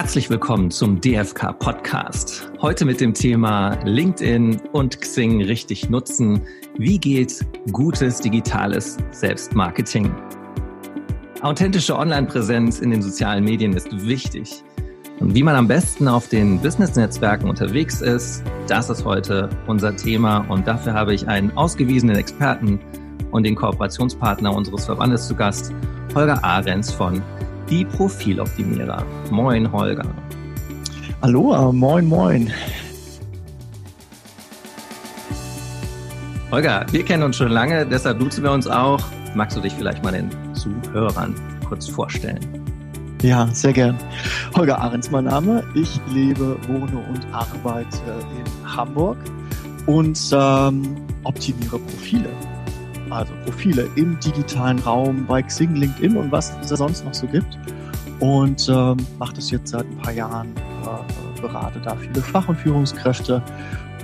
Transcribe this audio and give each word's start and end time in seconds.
Herzlich 0.00 0.30
willkommen 0.30 0.70
zum 0.70 1.00
DFK 1.00 1.58
Podcast. 1.58 2.52
Heute 2.62 2.84
mit 2.84 3.00
dem 3.00 3.12
Thema 3.12 3.76
LinkedIn 3.82 4.60
und 4.70 5.00
Xing 5.00 5.42
richtig 5.42 5.90
nutzen. 5.90 6.40
Wie 6.78 7.00
geht 7.00 7.44
gutes 7.72 8.20
digitales 8.20 8.96
Selbstmarketing? 9.10 10.14
Authentische 11.42 11.98
Online-Präsenz 11.98 12.78
in 12.78 12.92
den 12.92 13.02
sozialen 13.02 13.42
Medien 13.42 13.72
ist 13.72 13.88
wichtig. 14.06 14.62
Und 15.18 15.34
wie 15.34 15.42
man 15.42 15.56
am 15.56 15.66
besten 15.66 16.06
auf 16.06 16.28
den 16.28 16.60
Business-Netzwerken 16.60 17.50
unterwegs 17.50 18.00
ist, 18.00 18.44
das 18.68 18.90
ist 18.90 19.04
heute 19.04 19.50
unser 19.66 19.96
Thema. 19.96 20.46
Und 20.48 20.68
dafür 20.68 20.94
habe 20.94 21.12
ich 21.12 21.26
einen 21.26 21.50
ausgewiesenen 21.56 22.14
Experten 22.14 22.78
und 23.32 23.42
den 23.42 23.56
Kooperationspartner 23.56 24.54
unseres 24.54 24.84
Verbandes 24.84 25.26
zu 25.26 25.34
Gast, 25.34 25.74
Holger 26.14 26.44
Ahrens 26.44 26.92
von 26.92 27.20
Die 27.70 27.84
Profiloptimierer. 27.84 29.04
Moin, 29.30 29.70
Holger. 29.70 30.06
Hallo, 31.20 31.70
moin, 31.70 32.06
moin. 32.06 32.50
Holger, 36.50 36.86
wir 36.90 37.04
kennen 37.04 37.24
uns 37.24 37.36
schon 37.36 37.50
lange, 37.50 37.84
deshalb 37.86 38.20
duzen 38.20 38.42
wir 38.42 38.52
uns 38.52 38.66
auch. 38.66 39.00
Magst 39.34 39.56
du 39.56 39.60
dich 39.60 39.74
vielleicht 39.74 40.02
mal 40.02 40.12
den 40.12 40.30
Zuhörern 40.54 41.34
kurz 41.68 41.88
vorstellen? 41.88 42.40
Ja, 43.20 43.46
sehr 43.52 43.74
gern. 43.74 43.98
Holger 44.56 44.80
Ahrens, 44.80 45.10
mein 45.10 45.24
Name. 45.24 45.62
Ich 45.74 46.00
lebe, 46.10 46.56
wohne 46.68 47.04
und 47.06 47.26
arbeite 47.32 47.98
in 48.38 48.76
Hamburg 48.76 49.18
und 49.84 50.18
ähm, 50.32 50.96
optimiere 51.24 51.78
Profile 51.78 52.30
also 53.10 53.32
Profile 53.44 53.88
im 53.96 54.18
digitalen 54.20 54.78
Raum 54.80 55.26
bei 55.26 55.42
Xing, 55.42 55.74
LinkedIn 55.74 56.16
und 56.16 56.32
was 56.32 56.56
es 56.60 56.68
da 56.68 56.76
sonst 56.76 57.04
noch 57.04 57.14
so 57.14 57.26
gibt. 57.26 57.58
Und 58.20 58.68
ähm, 58.68 58.96
mache 59.18 59.34
das 59.34 59.50
jetzt 59.50 59.70
seit 59.70 59.86
ein 59.86 59.96
paar 59.98 60.12
Jahren, 60.12 60.48
äh, 60.56 61.40
berate 61.40 61.80
da 61.80 61.94
viele 61.94 62.20
Fach- 62.20 62.48
und 62.48 62.56
Führungskräfte 62.56 63.42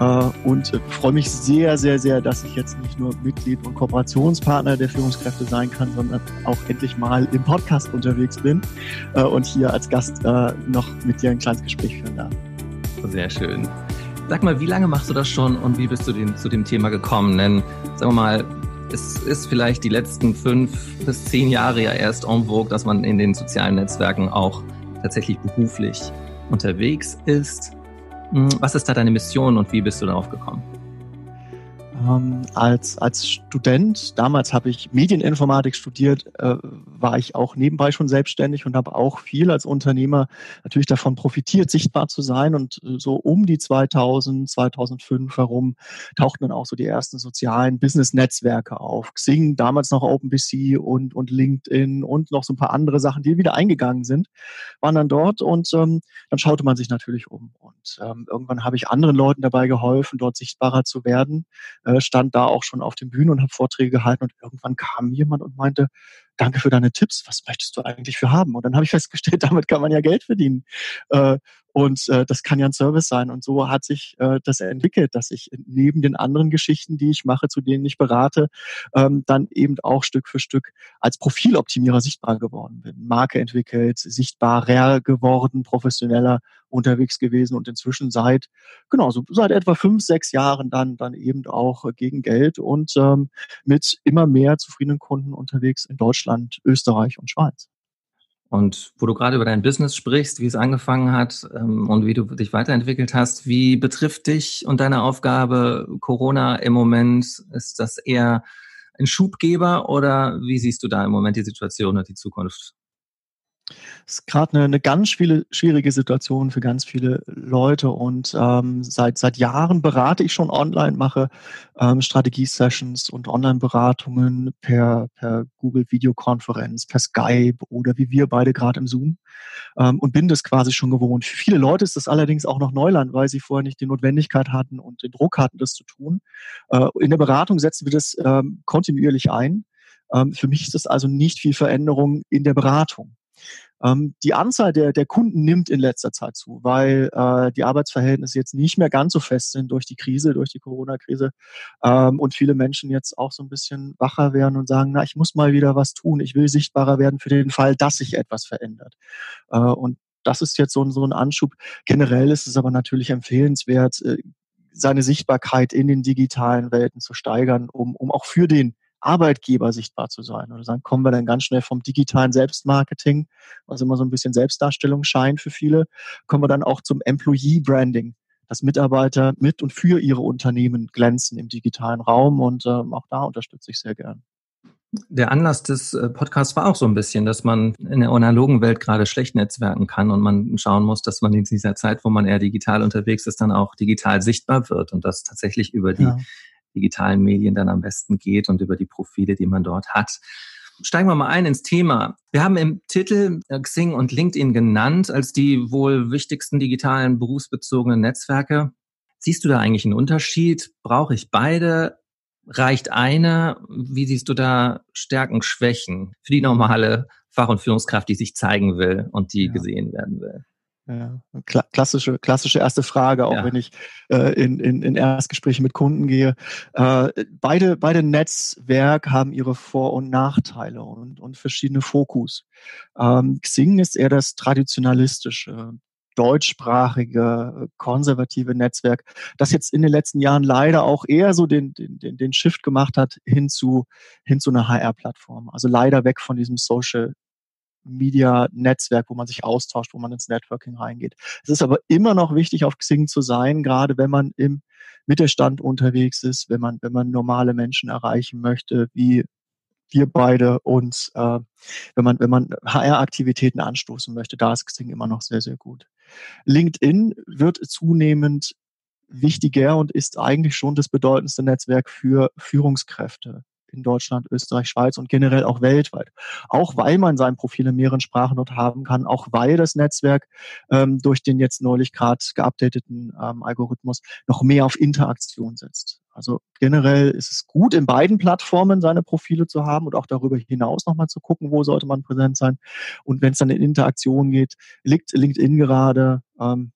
äh, 0.00 0.04
und 0.44 0.72
äh, 0.72 0.78
freue 0.88 1.12
mich 1.12 1.30
sehr, 1.30 1.76
sehr, 1.76 1.98
sehr, 1.98 2.20
dass 2.20 2.44
ich 2.44 2.54
jetzt 2.54 2.78
nicht 2.80 2.98
nur 2.98 3.12
Mitglied 3.22 3.64
und 3.66 3.74
Kooperationspartner 3.74 4.76
der 4.76 4.88
Führungskräfte 4.88 5.44
sein 5.44 5.70
kann, 5.70 5.92
sondern 5.94 6.20
auch 6.44 6.58
endlich 6.68 6.96
mal 6.96 7.28
im 7.32 7.42
Podcast 7.42 7.92
unterwegs 7.92 8.38
bin 8.38 8.60
äh, 9.14 9.22
und 9.22 9.46
hier 9.46 9.72
als 9.72 9.88
Gast 9.88 10.24
äh, 10.24 10.52
noch 10.68 10.86
mit 11.04 11.22
dir 11.22 11.30
ein 11.30 11.38
kleines 11.38 11.62
Gespräch 11.62 12.00
führen 12.00 12.16
darf. 12.16 12.32
Sehr 13.10 13.30
schön. 13.30 13.68
Sag 14.28 14.42
mal, 14.42 14.58
wie 14.58 14.66
lange 14.66 14.88
machst 14.88 15.10
du 15.10 15.14
das 15.14 15.28
schon 15.28 15.56
und 15.56 15.76
wie 15.76 15.86
bist 15.86 16.08
du 16.08 16.12
den, 16.12 16.36
zu 16.36 16.48
dem 16.48 16.64
Thema 16.64 16.88
gekommen? 16.88 17.36
Denn, 17.36 17.62
sagen 17.96 18.12
wir 18.12 18.22
mal, 18.22 18.44
es 18.94 19.16
ist 19.24 19.46
vielleicht 19.46 19.82
die 19.82 19.88
letzten 19.88 20.34
fünf 20.34 20.70
bis 21.04 21.24
zehn 21.24 21.48
Jahre 21.48 21.82
ja 21.82 21.92
erst 21.92 22.24
en 22.24 22.44
vogue, 22.46 22.70
dass 22.70 22.84
man 22.84 23.02
in 23.02 23.18
den 23.18 23.34
sozialen 23.34 23.74
Netzwerken 23.74 24.28
auch 24.28 24.62
tatsächlich 25.02 25.36
beruflich 25.40 26.00
unterwegs 26.50 27.18
ist. 27.26 27.72
Hm, 28.30 28.48
was 28.60 28.76
ist 28.76 28.88
da 28.88 28.94
deine 28.94 29.10
Mission 29.10 29.58
und 29.58 29.72
wie 29.72 29.82
bist 29.82 30.00
du 30.00 30.06
darauf 30.06 30.30
gekommen? 30.30 30.62
Ähm, 32.04 32.42
als, 32.54 32.98
als 32.98 33.26
Student, 33.26 34.18
damals 34.18 34.52
habe 34.52 34.68
ich 34.68 34.92
Medieninformatik 34.92 35.74
studiert, 35.74 36.26
äh, 36.38 36.56
war 36.62 37.18
ich 37.18 37.34
auch 37.34 37.56
nebenbei 37.56 37.92
schon 37.92 38.08
selbstständig 38.08 38.66
und 38.66 38.76
habe 38.76 38.94
auch 38.94 39.20
viel 39.20 39.50
als 39.50 39.64
Unternehmer 39.64 40.26
natürlich 40.64 40.86
davon 40.86 41.14
profitiert, 41.14 41.70
sichtbar 41.70 42.08
zu 42.08 42.20
sein. 42.20 42.54
Und 42.54 42.80
äh, 42.84 42.98
so 42.98 43.14
um 43.14 43.46
die 43.46 43.58
2000, 43.58 44.50
2005 44.50 45.36
herum 45.36 45.76
tauchten 46.16 46.44
dann 46.44 46.52
auch 46.52 46.66
so 46.66 46.76
die 46.76 46.84
ersten 46.84 47.18
sozialen 47.18 47.78
Business-Netzwerke 47.78 48.80
auf. 48.80 49.14
Xing, 49.14 49.56
damals 49.56 49.90
noch 49.90 50.02
OpenBC 50.02 50.78
und, 50.78 51.14
und 51.14 51.30
LinkedIn 51.30 52.04
und 52.04 52.30
noch 52.30 52.44
so 52.44 52.52
ein 52.52 52.56
paar 52.56 52.72
andere 52.72 53.00
Sachen, 53.00 53.22
die 53.22 53.38
wieder 53.38 53.54
eingegangen 53.54 54.04
sind, 54.04 54.28
waren 54.80 54.94
dann 54.94 55.08
dort 55.08 55.40
und 55.40 55.72
ähm, 55.74 56.00
dann 56.28 56.38
schaute 56.38 56.64
man 56.64 56.76
sich 56.76 56.90
natürlich 56.90 57.30
um. 57.30 57.52
Und 57.60 57.98
ähm, 58.02 58.26
irgendwann 58.30 58.64
habe 58.64 58.76
ich 58.76 58.88
anderen 58.88 59.16
Leuten 59.16 59.42
dabei 59.42 59.68
geholfen, 59.68 60.18
dort 60.18 60.36
sichtbarer 60.36 60.84
zu 60.84 61.04
werden 61.04 61.46
äh, 61.84 61.93
stand 62.00 62.34
da 62.34 62.44
auch 62.44 62.62
schon 62.62 62.82
auf 62.82 62.94
den 62.94 63.10
Bühnen 63.10 63.30
und 63.30 63.40
habe 63.40 63.52
Vorträge 63.52 63.90
gehalten 63.90 64.24
und 64.24 64.32
irgendwann 64.42 64.76
kam 64.76 65.12
jemand 65.12 65.42
und 65.42 65.56
meinte, 65.56 65.88
danke 66.36 66.60
für 66.60 66.70
deine 66.70 66.92
Tipps, 66.92 67.22
was 67.26 67.42
möchtest 67.46 67.76
du 67.76 67.82
eigentlich 67.82 68.18
für 68.18 68.32
haben? 68.32 68.54
Und 68.54 68.64
dann 68.64 68.74
habe 68.74 68.84
ich 68.84 68.90
festgestellt, 68.90 69.42
damit 69.42 69.68
kann 69.68 69.80
man 69.80 69.92
ja 69.92 70.00
Geld 70.00 70.24
verdienen. 70.24 70.64
Äh, 71.10 71.38
und 71.74 72.08
äh, 72.08 72.24
das 72.24 72.44
kann 72.44 72.60
ja 72.60 72.66
ein 72.66 72.72
Service 72.72 73.08
sein. 73.08 73.30
Und 73.30 73.42
so 73.42 73.68
hat 73.68 73.84
sich 73.84 74.14
äh, 74.18 74.38
das 74.44 74.60
entwickelt, 74.60 75.16
dass 75.16 75.32
ich 75.32 75.50
neben 75.66 76.02
den 76.02 76.14
anderen 76.14 76.48
Geschichten, 76.48 76.98
die 76.98 77.10
ich 77.10 77.24
mache, 77.24 77.48
zu 77.48 77.60
denen 77.60 77.84
ich 77.84 77.98
berate, 77.98 78.46
ähm, 78.94 79.24
dann 79.26 79.48
eben 79.50 79.74
auch 79.82 80.04
Stück 80.04 80.28
für 80.28 80.38
Stück 80.38 80.70
als 81.00 81.18
Profiloptimierer 81.18 82.00
sichtbar 82.00 82.38
geworden 82.38 82.80
bin. 82.80 83.04
Marke 83.04 83.40
entwickelt, 83.40 83.98
sichtbarer 83.98 85.00
geworden, 85.00 85.64
professioneller 85.64 86.38
unterwegs 86.74 87.18
gewesen 87.18 87.56
und 87.56 87.68
inzwischen 87.68 88.10
seit, 88.10 88.46
genau, 88.90 89.10
so 89.10 89.24
seit 89.30 89.52
etwa 89.52 89.74
fünf, 89.74 90.02
sechs 90.02 90.32
Jahren 90.32 90.70
dann, 90.70 90.96
dann 90.96 91.14
eben 91.14 91.46
auch 91.46 91.84
gegen 91.96 92.22
Geld 92.22 92.58
und 92.58 92.92
ähm, 92.96 93.30
mit 93.64 93.98
immer 94.04 94.26
mehr 94.26 94.58
zufriedenen 94.58 94.98
Kunden 94.98 95.32
unterwegs 95.32 95.84
in 95.84 95.96
Deutschland, 95.96 96.58
Österreich 96.64 97.18
und 97.18 97.30
Schweiz. 97.30 97.68
Und 98.50 98.92
wo 98.98 99.06
du 99.06 99.14
gerade 99.14 99.36
über 99.36 99.44
dein 99.44 99.62
Business 99.62 99.96
sprichst, 99.96 100.38
wie 100.40 100.46
es 100.46 100.54
angefangen 100.54 101.12
hat 101.12 101.46
ähm, 101.54 101.88
und 101.88 102.06
wie 102.06 102.14
du 102.14 102.24
dich 102.24 102.52
weiterentwickelt 102.52 103.14
hast, 103.14 103.46
wie 103.46 103.76
betrifft 103.76 104.26
dich 104.26 104.64
und 104.66 104.80
deine 104.80 105.02
Aufgabe 105.02 105.88
Corona 106.00 106.56
im 106.56 106.72
Moment? 106.72 107.24
Ist 107.52 107.78
das 107.78 107.98
eher 107.98 108.44
ein 108.98 109.06
Schubgeber 109.06 109.88
oder 109.88 110.38
wie 110.40 110.58
siehst 110.58 110.82
du 110.82 110.88
da 110.88 111.04
im 111.04 111.10
Moment 111.10 111.36
die 111.36 111.42
Situation 111.42 111.96
und 111.96 112.08
die 112.08 112.14
Zukunft? 112.14 112.74
Es 114.06 114.18
ist 114.18 114.26
gerade 114.26 114.52
eine, 114.54 114.64
eine 114.64 114.80
ganz 114.80 115.08
schwierige 115.08 115.90
Situation 115.90 116.50
für 116.50 116.60
ganz 116.60 116.84
viele 116.84 117.22
Leute 117.26 117.88
und 117.88 118.36
ähm, 118.38 118.84
seit, 118.84 119.16
seit 119.16 119.38
Jahren 119.38 119.80
berate 119.80 120.22
ich 120.22 120.34
schon 120.34 120.50
online, 120.50 120.96
mache 120.96 121.28
ähm, 121.78 122.02
Strategie-Sessions 122.02 123.08
und 123.08 123.26
Online-Beratungen 123.26 124.52
per, 124.60 125.08
per 125.14 125.46
Google 125.56 125.86
Videokonferenz, 125.88 126.86
per 126.86 127.00
Skype 127.00 127.56
oder 127.70 127.96
wie 127.96 128.10
wir 128.10 128.26
beide 128.26 128.52
gerade 128.52 128.80
im 128.80 128.86
Zoom 128.86 129.16
ähm, 129.78 129.98
und 129.98 130.12
bin 130.12 130.28
das 130.28 130.42
quasi 130.42 130.72
schon 130.72 130.90
gewohnt. 130.90 131.24
Für 131.24 131.36
viele 131.36 131.56
Leute 131.56 131.84
ist 131.84 131.96
das 131.96 132.06
allerdings 132.06 132.44
auch 132.44 132.58
noch 132.58 132.70
Neuland, 132.70 133.14
weil 133.14 133.28
sie 133.28 133.40
vorher 133.40 133.62
nicht 133.62 133.80
die 133.80 133.86
Notwendigkeit 133.86 134.50
hatten 134.50 134.78
und 134.78 135.02
den 135.02 135.10
Druck 135.10 135.38
hatten, 135.38 135.56
das 135.56 135.72
zu 135.72 135.84
tun. 135.84 136.20
Äh, 136.68 136.88
in 137.00 137.08
der 137.08 137.16
Beratung 137.16 137.58
setzen 137.58 137.86
wir 137.86 137.92
das 137.92 138.14
ähm, 138.22 138.62
kontinuierlich 138.66 139.30
ein. 139.30 139.64
Ähm, 140.12 140.34
für 140.34 140.48
mich 140.48 140.62
ist 140.62 140.74
das 140.74 140.86
also 140.86 141.08
nicht 141.08 141.38
viel 141.38 141.54
Veränderung 141.54 142.24
in 142.28 142.44
der 142.44 142.52
Beratung. 142.52 143.16
Ähm, 143.84 144.14
die 144.24 144.34
Anzahl 144.34 144.72
der, 144.72 144.92
der 144.92 145.06
Kunden 145.06 145.44
nimmt 145.44 145.68
in 145.68 145.78
letzter 145.78 146.10
Zeit 146.10 146.36
zu, 146.36 146.60
weil 146.62 147.10
äh, 147.12 147.52
die 147.52 147.64
Arbeitsverhältnisse 147.64 148.38
jetzt 148.38 148.54
nicht 148.54 148.78
mehr 148.78 148.90
ganz 148.90 149.12
so 149.12 149.20
fest 149.20 149.52
sind 149.52 149.70
durch 149.70 149.84
die 149.84 149.96
Krise, 149.96 150.32
durch 150.32 150.50
die 150.50 150.58
Corona-Krise 150.58 151.30
ähm, 151.82 152.18
und 152.18 152.34
viele 152.34 152.54
Menschen 152.54 152.90
jetzt 152.90 153.18
auch 153.18 153.32
so 153.32 153.42
ein 153.42 153.48
bisschen 153.48 153.94
wacher 153.98 154.32
werden 154.32 154.56
und 154.56 154.68
sagen, 154.68 154.92
na, 154.92 155.02
ich 155.02 155.16
muss 155.16 155.34
mal 155.34 155.52
wieder 155.52 155.76
was 155.76 155.92
tun, 155.92 156.20
ich 156.20 156.34
will 156.34 156.48
sichtbarer 156.48 156.98
werden 156.98 157.18
für 157.18 157.28
den 157.28 157.50
Fall, 157.50 157.76
dass 157.76 157.96
sich 157.96 158.14
etwas 158.14 158.46
verändert. 158.46 158.94
Äh, 159.50 159.58
und 159.58 159.98
das 160.22 160.40
ist 160.40 160.56
jetzt 160.58 160.72
so 160.72 160.82
ein, 160.82 160.90
so 160.90 161.04
ein 161.04 161.12
Anschub. 161.12 161.52
Generell 161.84 162.30
ist 162.30 162.46
es 162.46 162.56
aber 162.56 162.70
natürlich 162.70 163.10
empfehlenswert, 163.10 164.00
äh, 164.02 164.16
seine 164.72 165.02
Sichtbarkeit 165.02 165.72
in 165.72 165.86
den 165.86 166.02
digitalen 166.02 166.72
Welten 166.72 167.00
zu 167.00 167.14
steigern, 167.14 167.68
um, 167.70 167.94
um 167.94 168.10
auch 168.10 168.24
für 168.24 168.48
den 168.48 168.74
Arbeitgeber 169.04 169.72
sichtbar 169.72 170.08
zu 170.08 170.22
sein. 170.22 170.50
Oder 170.52 170.62
dann 170.62 170.82
kommen 170.82 171.04
wir 171.04 171.10
dann 171.10 171.26
ganz 171.26 171.44
schnell 171.44 171.62
vom 171.62 171.80
digitalen 171.80 172.32
Selbstmarketing, 172.32 173.26
was 173.66 173.80
immer 173.80 173.96
so 173.96 174.04
ein 174.04 174.10
bisschen 174.10 174.32
Selbstdarstellung 174.32 175.04
scheint 175.04 175.40
für 175.40 175.50
viele, 175.50 175.84
kommen 176.26 176.42
wir 176.42 176.48
dann 176.48 176.62
auch 176.62 176.80
zum 176.80 177.00
Employee 177.04 177.60
Branding, 177.60 178.14
dass 178.48 178.62
Mitarbeiter 178.62 179.34
mit 179.38 179.62
und 179.62 179.72
für 179.72 180.00
ihre 180.00 180.20
Unternehmen 180.20 180.88
glänzen 180.92 181.38
im 181.38 181.48
digitalen 181.48 182.00
Raum 182.00 182.40
und 182.40 182.64
ähm, 182.66 182.94
auch 182.94 183.06
da 183.10 183.22
unterstütze 183.22 183.70
ich 183.70 183.78
sehr 183.78 183.94
gern. 183.94 184.22
Der 185.08 185.32
Anlass 185.32 185.64
des 185.64 185.92
äh, 185.92 186.08
Podcasts 186.08 186.54
war 186.54 186.66
auch 186.66 186.76
so 186.76 186.86
ein 186.86 186.94
bisschen, 186.94 187.26
dass 187.26 187.42
man 187.42 187.74
in 187.74 188.00
der 188.00 188.10
analogen 188.10 188.60
Welt 188.60 188.78
gerade 188.78 189.06
schlecht 189.06 189.34
netzwerken 189.34 189.88
kann 189.88 190.12
und 190.12 190.20
man 190.20 190.56
schauen 190.56 190.84
muss, 190.84 191.02
dass 191.02 191.20
man 191.20 191.32
in 191.32 191.42
dieser 191.42 191.74
Zeit, 191.74 192.04
wo 192.04 192.10
man 192.10 192.26
eher 192.26 192.38
digital 192.38 192.80
unterwegs 192.80 193.26
ist, 193.26 193.40
dann 193.40 193.50
auch 193.50 193.74
digital 193.74 194.22
sichtbar 194.22 194.70
wird 194.70 194.92
und 194.92 195.04
das 195.04 195.24
tatsächlich 195.24 195.74
über 195.74 195.94
die 195.94 196.04
ja 196.04 196.16
digitalen 196.74 197.22
Medien 197.22 197.54
dann 197.54 197.68
am 197.68 197.80
besten 197.80 198.18
geht 198.18 198.48
und 198.48 198.60
über 198.60 198.76
die 198.76 198.86
Profile, 198.86 199.34
die 199.34 199.46
man 199.46 199.62
dort 199.62 199.88
hat. 199.88 200.20
Steigen 200.82 201.08
wir 201.08 201.14
mal 201.14 201.28
ein 201.28 201.46
ins 201.46 201.62
Thema. 201.62 202.16
Wir 202.32 202.42
haben 202.42 202.56
im 202.56 202.80
Titel 202.88 203.40
äh, 203.48 203.60
Xing 203.60 203.94
und 203.94 204.10
LinkedIn 204.10 204.52
genannt 204.52 205.10
als 205.10 205.32
die 205.32 205.70
wohl 205.70 206.10
wichtigsten 206.10 206.58
digitalen 206.58 207.18
berufsbezogenen 207.18 208.00
Netzwerke. 208.00 208.72
Siehst 209.18 209.44
du 209.44 209.48
da 209.48 209.58
eigentlich 209.58 209.84
einen 209.84 209.94
Unterschied? 209.94 210.72
Brauche 210.82 211.14
ich 211.14 211.30
beide? 211.30 211.98
Reicht 212.46 212.92
eine? 212.92 213.56
Wie 213.68 214.04
siehst 214.04 214.28
du 214.28 214.34
da 214.34 214.84
Stärken, 214.92 215.42
Schwächen 215.42 216.12
für 216.22 216.32
die 216.32 216.42
normale 216.42 217.06
Fach- 217.30 217.48
und 217.48 217.60
Führungskraft, 217.60 218.08
die 218.08 218.16
sich 218.16 218.34
zeigen 218.34 218.76
will 218.76 219.08
und 219.12 219.32
die 219.32 219.46
ja. 219.46 219.52
gesehen 219.52 219.92
werden 219.92 220.20
will? 220.20 220.44
Ja, 220.86 221.18
klassische, 221.46 222.18
klassische 222.18 222.58
erste 222.58 222.82
Frage, 222.82 223.26
auch 223.26 223.32
ja. 223.32 223.44
wenn 223.44 223.54
ich 223.54 223.70
äh, 224.10 224.34
in, 224.34 224.60
in, 224.60 224.82
in 224.82 224.96
Erstgespräche 224.96 225.62
mit 225.62 225.72
Kunden 225.72 226.06
gehe. 226.06 226.34
Äh, 226.74 227.08
beide, 227.40 227.78
beide 227.78 228.02
Netzwerke 228.02 229.10
haben 229.10 229.32
ihre 229.32 229.54
Vor- 229.54 229.94
und 229.94 230.10
Nachteile 230.10 230.82
und, 230.82 231.20
und 231.20 231.38
verschiedene 231.38 231.80
Fokus. 231.80 232.44
Ähm, 232.98 233.38
Xing 233.40 233.78
ist 233.78 233.96
eher 233.96 234.10
das 234.10 234.34
traditionalistische, 234.34 235.72
deutschsprachige, 236.16 237.68
konservative 237.78 238.54
Netzwerk, 238.54 239.04
das 239.38 239.52
jetzt 239.52 239.72
in 239.72 239.80
den 239.82 239.90
letzten 239.90 240.20
Jahren 240.20 240.42
leider 240.42 240.82
auch 240.82 241.04
eher 241.08 241.34
so 241.34 241.46
den, 241.46 241.72
den, 241.74 242.16
den 242.16 242.32
Shift 242.32 242.62
gemacht 242.62 242.96
hat 242.96 243.16
hin 243.24 243.48
zu, 243.48 243.86
hin 244.24 244.38
zu 244.38 244.50
einer 244.50 244.68
HR-Plattform. 244.68 245.48
Also 245.50 245.66
leider 245.66 246.04
weg 246.04 246.20
von 246.20 246.36
diesem 246.36 246.56
Social 246.56 247.14
Media-Netzwerk, 247.84 249.10
wo 249.10 249.14
man 249.14 249.26
sich 249.26 249.44
austauscht, 249.44 249.94
wo 249.94 249.98
man 249.98 250.12
ins 250.12 250.28
Networking 250.28 250.76
reingeht. 250.76 251.14
Es 251.42 251.48
ist 251.48 251.62
aber 251.62 251.78
immer 251.88 252.14
noch 252.14 252.34
wichtig, 252.34 252.64
auf 252.64 252.78
Xing 252.78 253.06
zu 253.06 253.20
sein, 253.20 253.62
gerade 253.62 253.96
wenn 253.96 254.10
man 254.10 254.32
im 254.36 254.62
Mittelstand 255.06 255.60
unterwegs 255.60 256.22
ist, 256.22 256.48
wenn 256.48 256.60
man, 256.60 256.78
wenn 256.82 256.92
man 256.92 257.10
normale 257.10 257.54
Menschen 257.54 257.88
erreichen 257.88 258.40
möchte, 258.40 258.88
wie 258.94 259.24
wir 259.90 260.06
beide 260.06 260.60
und 260.60 261.10
äh, 261.14 261.38
wenn 261.94 262.04
man, 262.04 262.18
wenn 262.18 262.30
man 262.30 262.50
HR-Aktivitäten 262.64 263.60
anstoßen 263.60 264.14
möchte, 264.14 264.36
da 264.36 264.52
ist 264.52 264.66
Xing 264.66 264.90
immer 264.90 265.06
noch 265.06 265.22
sehr, 265.22 265.40
sehr 265.40 265.56
gut. 265.56 265.86
LinkedIn 266.44 267.14
wird 267.26 267.58
zunehmend 267.66 268.54
wichtiger 269.08 269.76
und 269.76 269.92
ist 269.92 270.18
eigentlich 270.18 270.56
schon 270.56 270.74
das 270.74 270.88
bedeutendste 270.88 271.42
Netzwerk 271.42 271.88
für 271.88 272.30
Führungskräfte 272.36 273.44
in 273.74 273.82
Deutschland, 273.82 274.26
Österreich, 274.30 274.68
Schweiz 274.68 274.98
und 274.98 275.08
generell 275.08 275.44
auch 275.44 275.60
weltweit. 275.60 276.08
Auch 276.48 276.76
weil 276.76 276.98
man 276.98 277.16
sein 277.16 277.36
Profil 277.36 277.66
in 277.66 277.76
mehreren 277.76 278.00
Sprachen 278.00 278.36
dort 278.36 278.52
haben 278.52 278.84
kann, 278.84 279.06
auch 279.06 279.28
weil 279.30 279.56
das 279.56 279.74
Netzwerk 279.74 280.26
ähm, 280.70 280.98
durch 280.98 281.22
den 281.22 281.38
jetzt 281.38 281.62
neulich 281.62 281.92
gerade 281.92 282.24
geupdateten 282.34 283.12
ähm, 283.20 283.42
Algorithmus 283.42 284.00
noch 284.26 284.42
mehr 284.42 284.64
auf 284.64 284.78
Interaktion 284.78 285.56
setzt. 285.56 286.00
Also 286.14 286.40
generell 286.60 287.10
ist 287.10 287.32
es 287.32 287.46
gut, 287.46 287.74
in 287.74 287.86
beiden 287.86 288.18
Plattformen 288.18 288.80
seine 288.80 289.02
Profile 289.02 289.46
zu 289.46 289.64
haben 289.64 289.86
und 289.86 289.96
auch 289.96 290.06
darüber 290.06 290.36
hinaus 290.36 290.86
nochmal 290.86 291.08
zu 291.08 291.20
gucken, 291.20 291.50
wo 291.50 291.64
sollte 291.64 291.86
man 291.86 292.02
präsent 292.02 292.36
sein. 292.36 292.58
Und 293.02 293.20
wenn 293.20 293.32
es 293.32 293.38
dann 293.38 293.50
in 293.50 293.62
Interaktion 293.62 294.30
geht, 294.30 294.54
liegt 294.84 295.12
LinkedIn 295.12 295.56
gerade 295.56 296.22
ähm, 296.40 296.72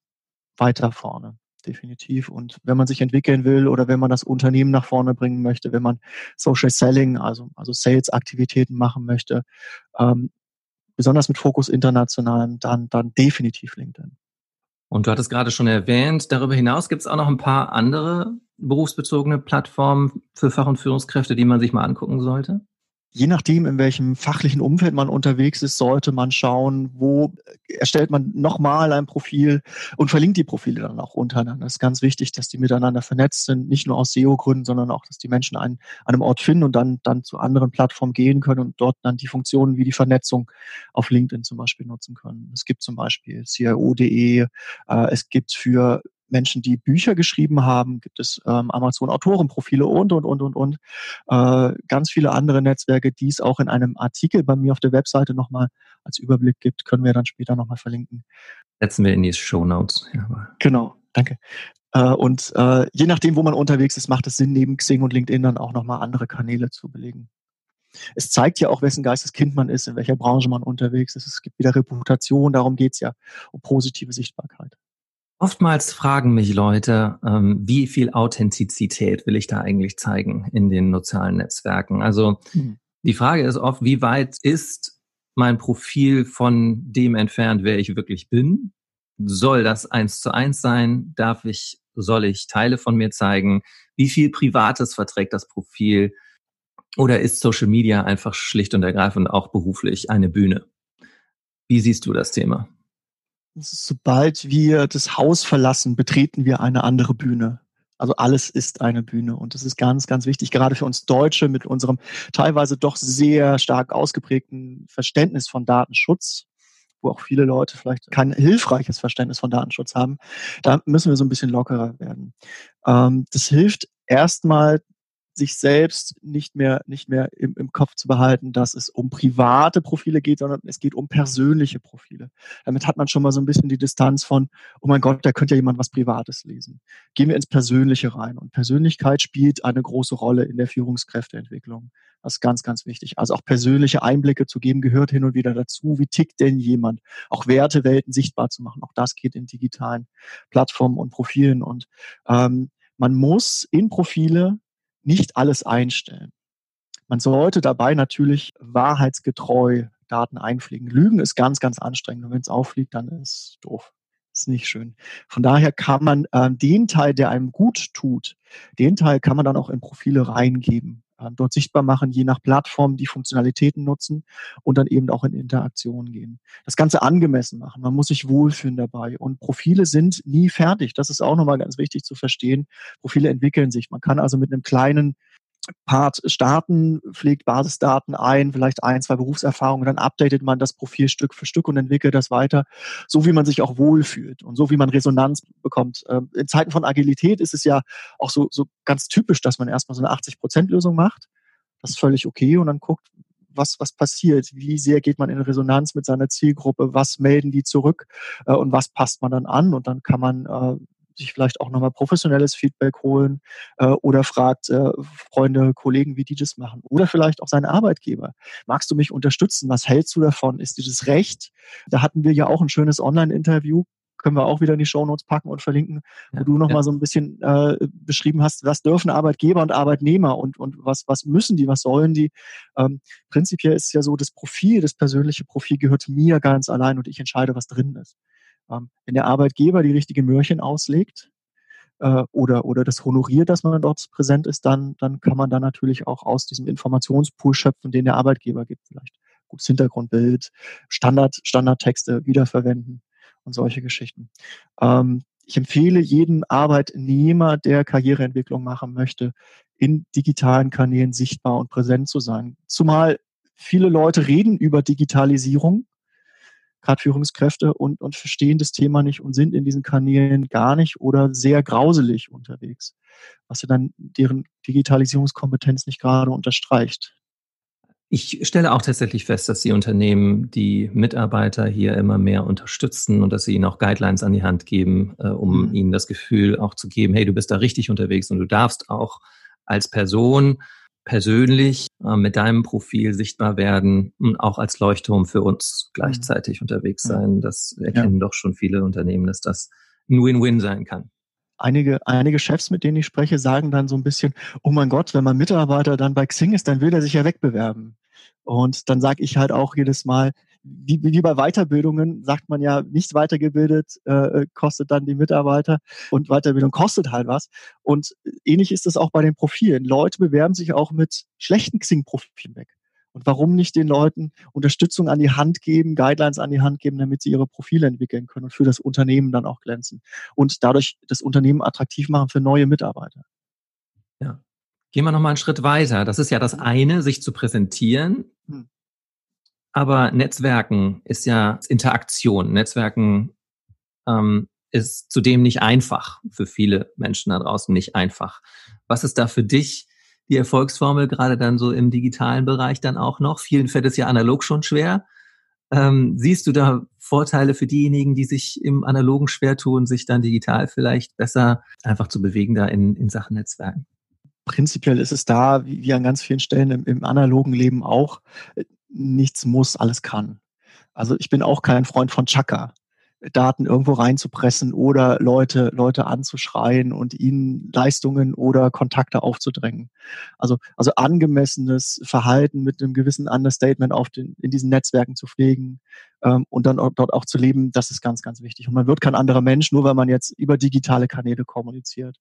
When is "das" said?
4.10-4.24, 89.62-89.86, 95.32-95.46, 102.12-102.32, 104.86-105.16, 109.54-109.64, 123.32-123.48, 142.22-142.34, 148.94-149.14, 176.64-176.76, 180.94-181.10, 190.58-190.72, 192.14-192.30, 201.80-201.90, 216.34-216.56, 220.84-221.06, 234.16-234.30, 234.80-234.94, 242.84-243.04, 268.58-268.72, 285.92-286.06, 297.40-297.74, 299.40-299.70, 328.64-328.78, 331.08-331.20, 336.04-336.18, 336.38-336.54, 387.72-387.90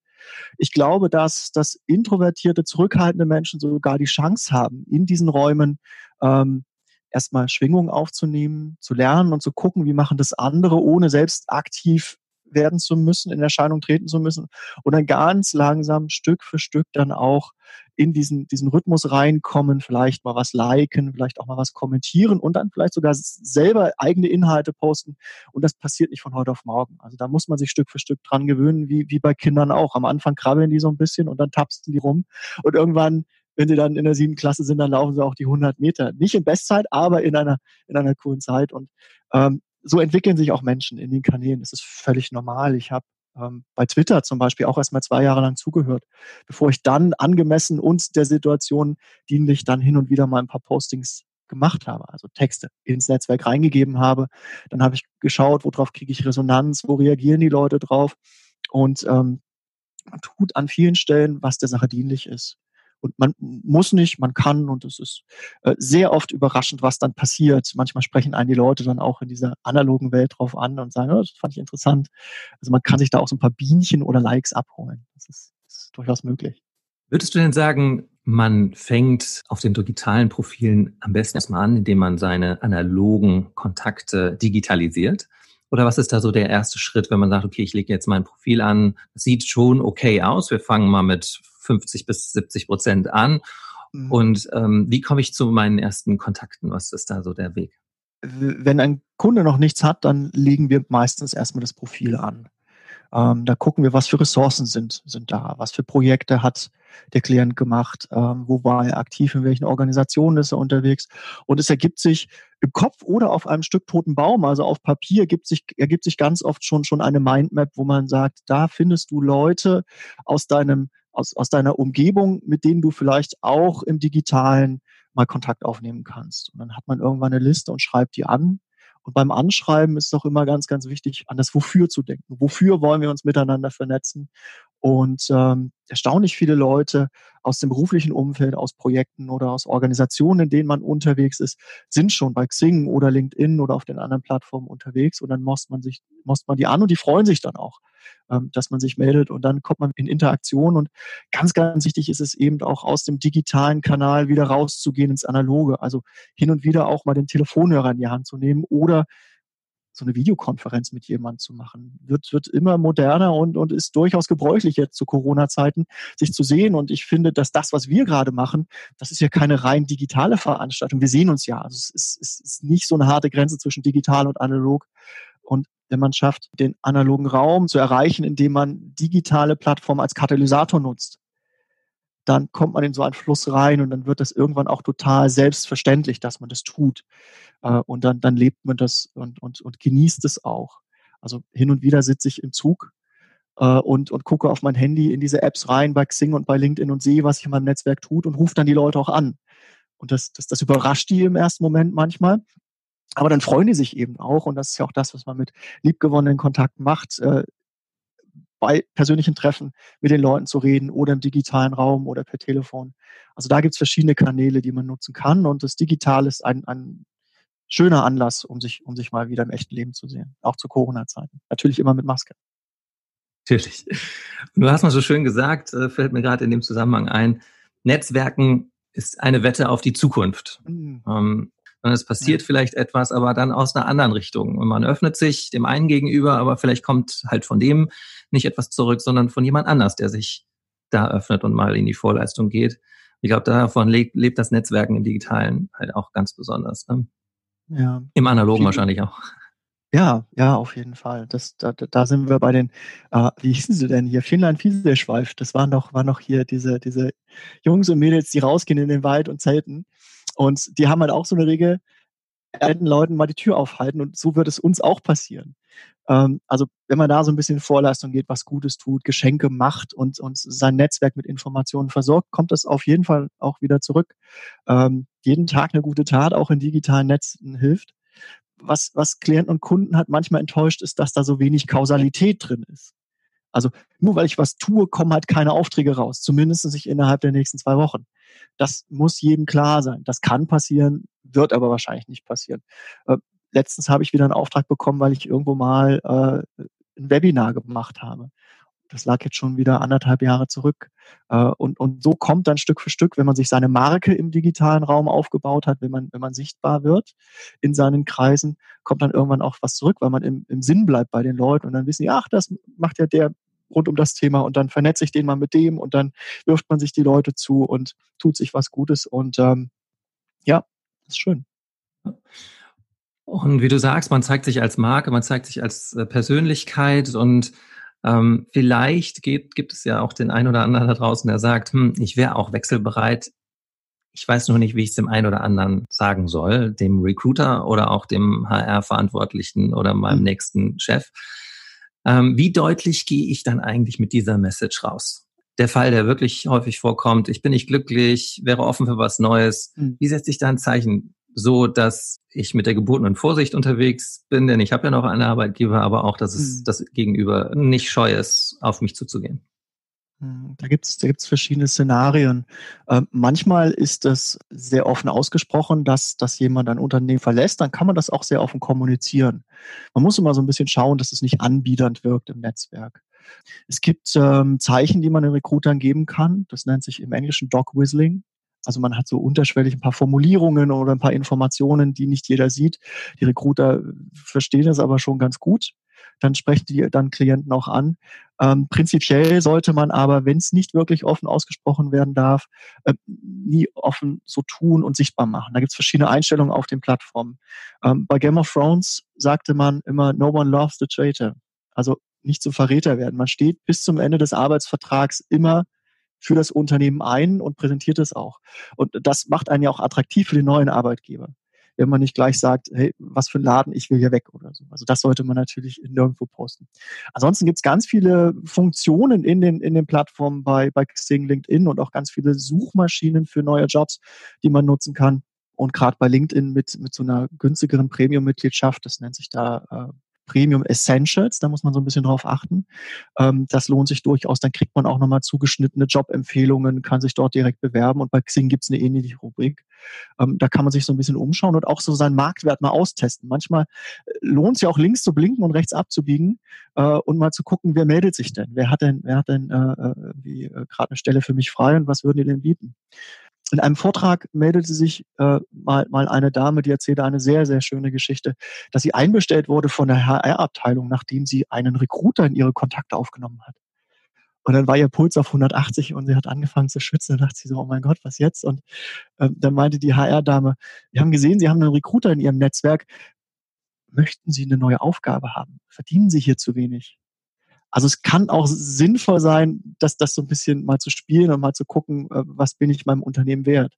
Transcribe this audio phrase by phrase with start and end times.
[0.58, 5.78] Ich glaube, dass, dass introvertierte, zurückhaltende Menschen sogar die Chance haben, in diesen Räumen
[6.24, 6.66] ähm,
[7.12, 12.18] erstmal Schwingung aufzunehmen, zu lernen und zu gucken, wie machen das andere, ohne selbst aktiv
[12.52, 14.48] werden zu müssen, in Erscheinung treten zu müssen
[14.84, 17.52] und dann ganz langsam Stück für Stück dann auch
[17.96, 22.56] in diesen, diesen Rhythmus reinkommen, vielleicht mal was liken, vielleicht auch mal was kommentieren und
[22.56, 25.18] dann vielleicht sogar selber eigene Inhalte posten.
[25.52, 26.98] Und das passiert nicht von heute auf morgen.
[27.00, 29.96] Also da muss man sich Stück für Stück dran gewöhnen, wie, wie bei Kindern auch.
[29.96, 32.26] Am Anfang krabbeln die so ein bisschen und dann tapsen die rum
[32.64, 33.26] und irgendwann
[33.58, 36.14] wenn sie dann in der siebten Klasse sind, dann laufen sie auch die 100 Meter.
[36.14, 38.72] Nicht in Bestzeit, aber in einer, in einer coolen Zeit.
[38.72, 38.90] Und
[39.34, 41.60] ähm, so entwickeln sich auch Menschen in den Kanälen.
[41.60, 42.76] Das ist völlig normal.
[42.76, 46.04] Ich habe ähm, bei Twitter zum Beispiel auch erst mal zwei Jahre lang zugehört,
[46.46, 48.98] bevor ich dann angemessen uns der Situation
[49.30, 53.46] dienlich dann hin und wieder mal ein paar Postings gemacht habe, also Texte ins Netzwerk
[53.46, 54.28] reingegeben habe.
[54.70, 58.16] Dann habe ich geschaut, worauf kriege ich Resonanz, wo reagieren die Leute drauf
[58.70, 59.42] und ähm,
[60.10, 62.58] man tut an vielen Stellen, was der Sache dienlich ist.
[63.08, 65.24] Und man muss nicht, man kann und es ist
[65.62, 67.72] äh, sehr oft überraschend, was dann passiert.
[67.76, 71.12] Manchmal sprechen einen die Leute dann auch in dieser analogen Welt drauf an und sagen,
[71.12, 72.10] oh, das fand ich interessant.
[72.60, 75.06] Also man kann sich da auch so ein paar Bienchen oder Likes abholen.
[75.16, 76.62] Das ist, das ist durchaus möglich.
[77.10, 82.00] Würdest du denn sagen, man fängt auf den digitalen Profilen am besten erstmal an, indem
[82.00, 85.30] man seine analogen Kontakte digitalisiert?
[85.70, 88.08] Oder was ist da so der erste Schritt, wenn man sagt, okay, ich lege jetzt
[88.08, 93.14] mein Profil an, sieht schon okay aus, wir fangen mal mit 50 bis 70 Prozent
[93.14, 93.42] an.
[93.92, 94.12] Mhm.
[94.12, 96.72] Und ähm, wie komme ich zu meinen ersten Kontakten?
[96.72, 97.78] Was ist da so der Weg?
[98.22, 102.50] Wenn ein Kunde noch nichts hat, dann legen wir meistens erstmal das Profil an.
[103.14, 106.72] Ähm, da gucken wir, was für Ressourcen sind, sind da, was für Projekte hat
[107.14, 111.08] der Klient gemacht, ähm, wo war er aktiv, in welchen Organisationen ist er unterwegs.
[111.46, 112.28] Und es ergibt sich
[112.60, 116.18] im Kopf oder auf einem Stück toten Baum, also auf Papier, gibt sich, ergibt sich
[116.18, 119.84] ganz oft schon, schon eine Mindmap, wo man sagt, da findest du Leute
[120.26, 124.82] aus deinem aus, aus deiner Umgebung, mit denen du vielleicht auch im digitalen
[125.14, 126.52] mal Kontakt aufnehmen kannst.
[126.54, 128.60] Und dann hat man irgendwann eine Liste und schreibt die an
[129.02, 132.36] Und beim Anschreiben ist auch immer ganz, ganz wichtig, an das Wofür zu denken.
[132.40, 134.30] Wofür wollen wir uns miteinander vernetzen?
[134.88, 137.10] Und ähm, erstaunlich viele Leute
[137.44, 142.14] aus dem beruflichen Umfeld, aus Projekten oder aus Organisationen, in denen man unterwegs ist, sind
[142.14, 145.20] schon bei Xing oder LinkedIn oder auf den anderen Plattformen unterwegs.
[145.20, 147.80] Und dann muss man sich, muss man die an und die freuen sich dann auch,
[148.32, 150.78] ähm, dass man sich meldet und dann kommt man in Interaktion.
[150.78, 150.88] Und
[151.34, 155.82] ganz, ganz wichtig ist es eben auch aus dem digitalen Kanal wieder rauszugehen ins Analoge.
[155.82, 156.04] Also
[156.34, 159.04] hin und wieder auch mal den Telefonhörer in die Hand zu nehmen oder
[159.98, 162.00] so eine Videokonferenz mit jemandem zu machen.
[162.04, 165.86] Wird, wird immer moderner und, und ist durchaus gebräuchlich jetzt zu Corona-Zeiten,
[166.16, 166.76] sich zu sehen.
[166.76, 170.38] Und ich finde, dass das, was wir gerade machen, das ist ja keine rein digitale
[170.38, 171.02] Veranstaltung.
[171.02, 171.62] Wir sehen uns ja.
[171.62, 174.88] Also es ist, es ist nicht so eine harte Grenze zwischen digital und analog.
[175.42, 180.80] Und wenn man schafft, den analogen Raum zu erreichen, indem man digitale Plattformen als Katalysator
[180.80, 181.20] nutzt,
[182.28, 185.30] dann kommt man in so einen Fluss rein und dann wird das irgendwann auch total
[185.30, 187.04] selbstverständlich, dass man das tut.
[187.62, 190.80] Äh, und dann, dann lebt man das und, und, und genießt es auch.
[191.22, 192.92] Also hin und wieder sitze ich im Zug
[193.58, 196.58] äh, und, und gucke auf mein Handy in diese Apps rein bei Xing und bei
[196.58, 199.10] LinkedIn und sehe, was sich in meinem Netzwerk tut und rufe dann die Leute auch
[199.10, 199.38] an.
[199.98, 202.40] Und das, das, das überrascht die im ersten Moment manchmal.
[203.16, 205.38] Aber dann freuen die sich eben auch, und das ist ja auch das, was man
[205.38, 207.44] mit liebgewonnenen Kontakten macht, äh,
[208.60, 209.72] bei persönlichen Treffen
[210.02, 212.94] mit den Leuten zu reden oder im digitalen Raum oder per Telefon.
[213.36, 216.66] Also da gibt es verschiedene Kanäle, die man nutzen kann und das Digital ist ein,
[216.66, 217.06] ein
[217.68, 220.68] schöner Anlass, um sich, um sich mal wieder im echten Leben zu sehen, auch zu
[220.68, 221.42] Corona-Zeiten.
[221.50, 222.34] Natürlich immer mit Maske.
[223.46, 223.86] Natürlich.
[224.56, 227.42] Du hast mal so schön gesagt, äh, fällt mir gerade in dem Zusammenhang ein,
[227.84, 230.62] Netzwerken ist eine Wette auf die Zukunft.
[230.66, 231.52] Mhm.
[231.84, 232.46] Ähm, es passiert ja.
[232.46, 234.58] vielleicht etwas, aber dann aus einer anderen Richtung.
[234.58, 237.90] Und man öffnet sich dem einen gegenüber, aber vielleicht kommt halt von dem
[238.32, 240.46] nicht etwas zurück, sondern von jemand anders, der sich
[240.90, 242.80] da öffnet und mal in die Vorleistung geht.
[243.22, 246.88] Ich glaube, davon lebt, lebt das Netzwerken im Digitalen halt auch ganz besonders.
[246.88, 247.08] Ne?
[247.70, 248.04] Ja.
[248.14, 249.20] Im Analogen wahrscheinlich auch.
[249.94, 251.28] Ja, ja, auf jeden Fall.
[251.28, 252.72] Das, da, da sind wir bei den,
[253.12, 254.22] äh, wie hießen sie denn hier?
[254.22, 255.34] Finnland Fieselschweif.
[255.34, 257.12] Das waren doch, waren doch hier diese, diese
[257.64, 259.86] Jungs und Mädels, die rausgehen in den Wald und zelten.
[260.38, 261.80] Und die haben halt auch so eine Regel,
[262.60, 265.56] alten Leuten mal die Tür aufhalten und so wird es uns auch passieren.
[266.08, 269.94] Ähm, also wenn man da so ein bisschen Vorleistung geht, was Gutes tut, Geschenke macht
[269.94, 274.14] und, und sein Netzwerk mit Informationen versorgt, kommt das auf jeden Fall auch wieder zurück.
[274.68, 277.94] Ähm, jeden Tag eine gute Tat, auch in digitalen Netzen hilft.
[278.60, 282.64] Was, was Klienten und Kunden hat manchmal enttäuscht, ist, dass da so wenig Kausalität drin
[282.72, 282.94] ist.
[283.58, 287.32] Also nur weil ich was tue, kommen halt keine Aufträge raus, zumindest nicht innerhalb der
[287.32, 288.06] nächsten zwei Wochen.
[288.56, 290.04] Das muss jedem klar sein.
[290.04, 292.62] Das kann passieren, wird aber wahrscheinlich nicht passieren.
[293.08, 293.18] Äh,
[293.52, 296.62] letztens habe ich wieder einen Auftrag bekommen, weil ich irgendwo mal äh,
[297.02, 298.30] ein Webinar gemacht habe.
[298.90, 300.92] Das lag jetzt schon wieder anderthalb Jahre zurück.
[301.30, 304.30] Äh, und, und so kommt dann Stück für Stück, wenn man sich seine Marke im
[304.30, 307.16] digitalen Raum aufgebaut hat, wenn man, wenn man sichtbar wird
[307.60, 311.10] in seinen Kreisen, kommt dann irgendwann auch was zurück, weil man im, im Sinn bleibt
[311.10, 313.32] bei den Leuten und dann wissen die, ach, das macht ja der
[313.70, 316.12] rund um das Thema und dann vernetze ich den mal mit dem und dann
[316.46, 319.70] wirft man sich die Leute zu und tut sich was Gutes und ähm,
[320.46, 320.66] ja,
[321.08, 321.46] ist schön.
[323.26, 327.14] Und wie du sagst, man zeigt sich als Marke, man zeigt sich als äh, Persönlichkeit
[327.14, 327.52] und
[328.06, 331.74] ähm, vielleicht geht, gibt es ja auch den einen oder anderen da draußen, der sagt,
[331.74, 333.32] hm, ich wäre auch wechselbereit.
[334.14, 337.68] Ich weiß nur nicht, wie ich es dem einen oder anderen sagen soll, dem Recruiter
[337.68, 340.24] oder auch dem HR-Verantwortlichen oder meinem hm.
[340.24, 341.10] nächsten Chef.
[342.08, 345.28] Ähm, wie deutlich gehe ich dann eigentlich mit dieser Message raus?
[345.60, 349.74] Der Fall, der wirklich häufig vorkommt, ich bin nicht glücklich, wäre offen für was Neues.
[349.76, 349.98] Hm.
[350.00, 351.14] Wie setze ich da ein Zeichen?
[351.40, 355.22] so, dass ich mit der gebotenen Vorsicht unterwegs bin, denn ich habe ja noch einen
[355.22, 356.64] Arbeitgeber, aber auch, dass es mhm.
[356.66, 359.42] das Gegenüber nicht scheu ist, auf mich zuzugehen.
[360.20, 362.46] Hm, da gibt's da gibt's verschiedene Szenarien.
[362.90, 367.88] Ähm, manchmal ist das sehr offen ausgesprochen, dass, dass jemand ein Unternehmen verlässt, dann kann
[367.88, 369.44] man das auch sehr offen kommunizieren.
[369.94, 373.04] Man muss immer so ein bisschen schauen, dass es nicht anbiedernd wirkt im Netzwerk.
[373.68, 376.46] Es gibt ähm, Zeichen, die man den Recruitern geben kann.
[376.50, 378.24] Das nennt sich im Englischen Dog Whistling.
[378.66, 382.50] Also man hat so unterschwellig ein paar Formulierungen oder ein paar Informationen, die nicht jeder
[382.50, 382.80] sieht.
[383.20, 383.82] Die Recruiter
[384.14, 385.74] verstehen das aber schon ganz gut.
[386.20, 387.98] Dann sprechen die dann Klienten auch an.
[388.40, 392.46] Ähm, prinzipiell sollte man aber, wenn es nicht wirklich offen ausgesprochen werden darf,
[392.84, 395.54] äh, nie offen so tun und sichtbar machen.
[395.54, 397.40] Da gibt es verschiedene Einstellungen auf den Plattformen.
[397.84, 401.34] Ähm, bei Game of Thrones sagte man immer, no one loves the traitor.
[401.72, 403.16] Also nicht zum Verräter werden.
[403.16, 405.64] Man steht bis zum Ende des Arbeitsvertrags immer
[406.20, 408.40] für das Unternehmen ein und präsentiert es auch.
[408.76, 411.30] Und das macht einen ja auch attraktiv für den neuen Arbeitgeber.
[411.78, 414.54] Wenn man nicht gleich sagt, hey, was für ein Laden, ich will hier weg oder
[414.54, 414.66] so.
[414.70, 416.68] Also das sollte man natürlich nirgendwo posten.
[417.14, 421.68] Ansonsten gibt es ganz viele Funktionen in den, in den Plattformen bei, bei Xing, LinkedIn
[421.68, 424.00] und auch ganz viele Suchmaschinen für neue Jobs,
[424.44, 425.24] die man nutzen kann
[425.58, 429.94] und gerade bei LinkedIn mit, mit so einer günstigeren Premium-Mitgliedschaft, das nennt sich da äh,
[430.28, 432.68] Premium Essentials, da muss man so ein bisschen drauf achten.
[433.18, 434.40] Ähm, das lohnt sich durchaus.
[434.40, 438.50] Dann kriegt man auch nochmal zugeschnittene Jobempfehlungen, kann sich dort direkt bewerben und bei Xing
[438.50, 439.64] gibt's eine ähnliche Rubrik.
[440.20, 442.70] Ähm, da kann man sich so ein bisschen umschauen und auch so seinen Marktwert mal
[442.70, 443.30] austesten.
[443.30, 443.66] Manchmal
[444.06, 446.40] äh, lohnt es ja auch links zu blinken und rechts abzubiegen
[446.76, 448.50] äh, und mal zu gucken, wer meldet sich denn?
[448.52, 451.76] Wer hat denn, wer hat denn äh, äh, äh gerade eine Stelle für mich frei
[451.78, 452.76] und was würden die denn bieten?
[453.52, 457.62] In einem Vortrag meldete sich äh, mal, mal eine Dame, die erzählte eine sehr, sehr
[457.62, 458.34] schöne Geschichte,
[458.72, 463.42] dass sie einbestellt wurde von der HR-Abteilung, nachdem sie einen Recruiter in ihre Kontakte aufgenommen
[463.46, 463.56] hat.
[464.44, 467.18] Und dann war ihr Puls auf 180 und sie hat angefangen zu schützen.
[467.18, 468.46] Dann dachte sie so, oh mein Gott, was jetzt?
[468.46, 468.62] Und
[469.20, 470.56] ähm, dann meinte die HR-Dame,
[470.92, 472.86] wir haben gesehen, Sie haben einen Recruiter in Ihrem Netzwerk.
[473.92, 475.60] Möchten Sie eine neue Aufgabe haben?
[475.68, 476.98] Verdienen Sie hier zu wenig?
[477.70, 481.42] Also es kann auch sinnvoll sein, dass das so ein bisschen mal zu spielen und
[481.42, 483.74] mal zu gucken, äh, was bin ich meinem Unternehmen wert.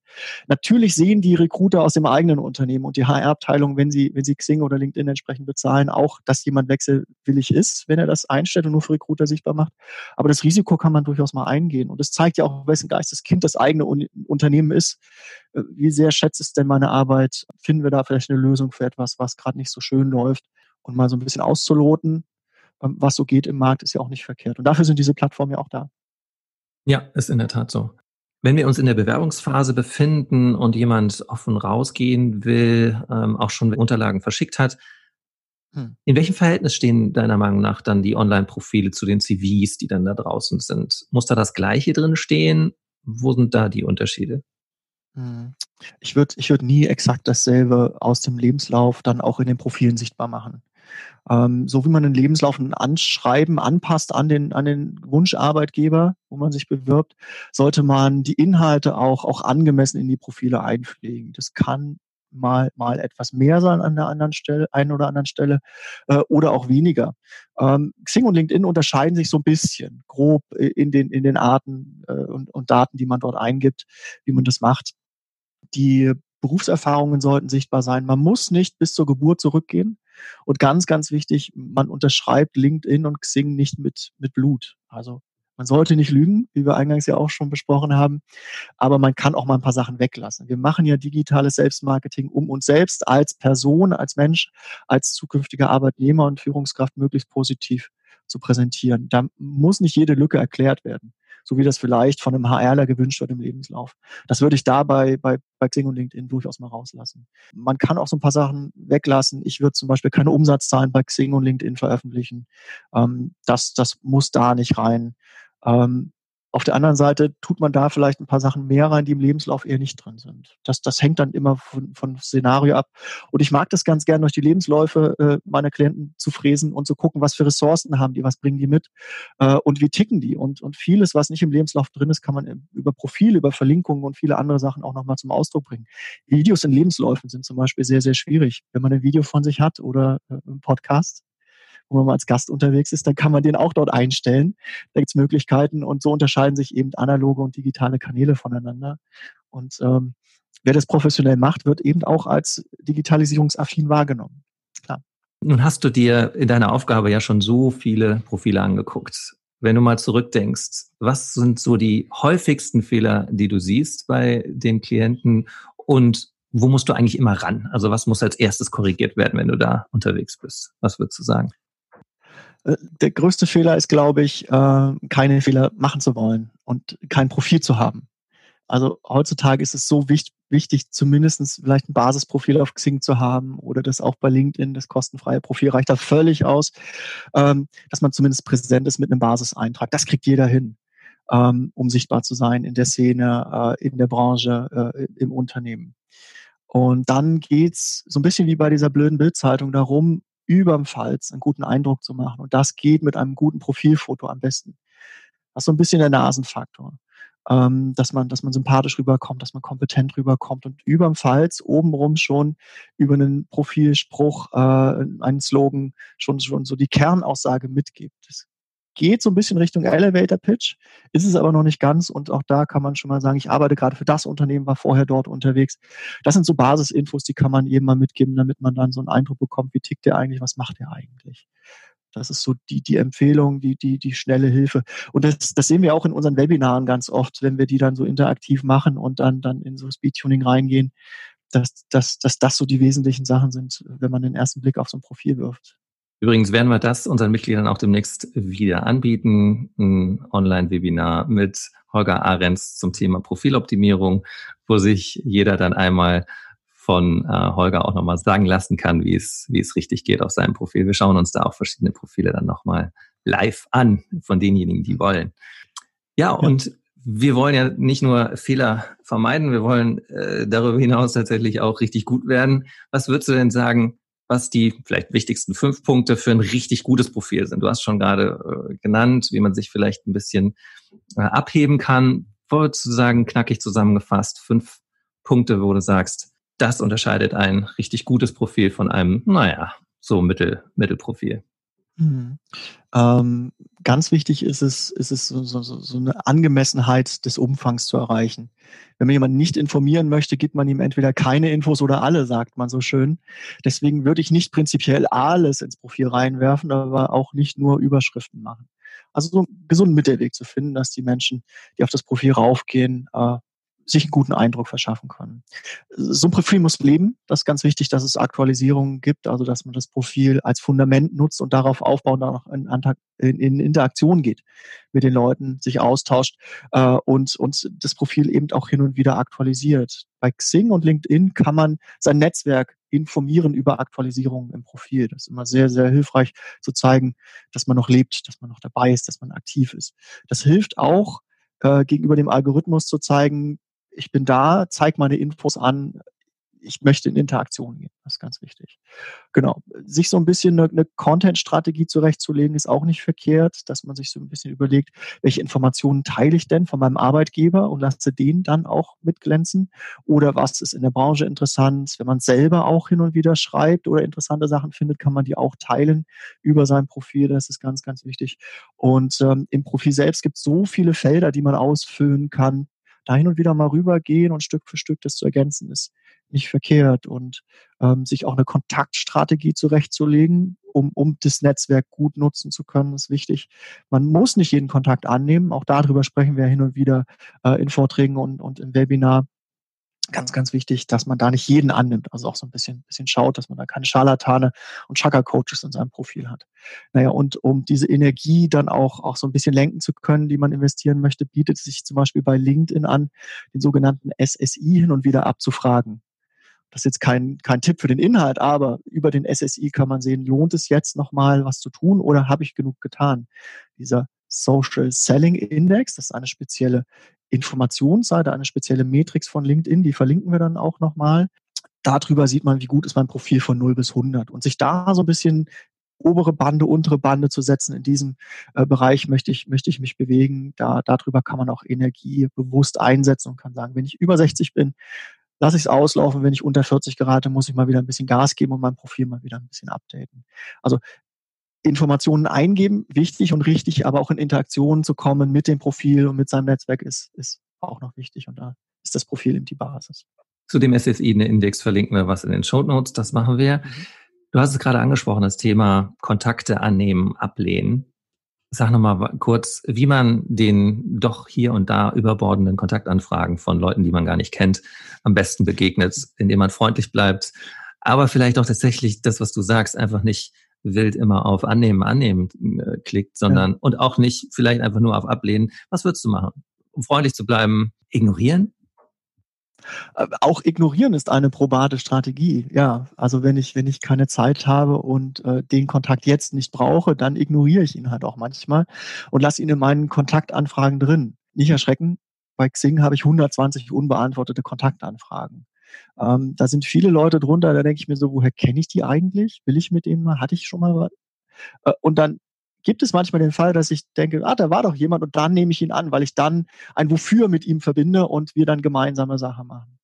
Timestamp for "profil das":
334.64-335.24, 366.88-367.50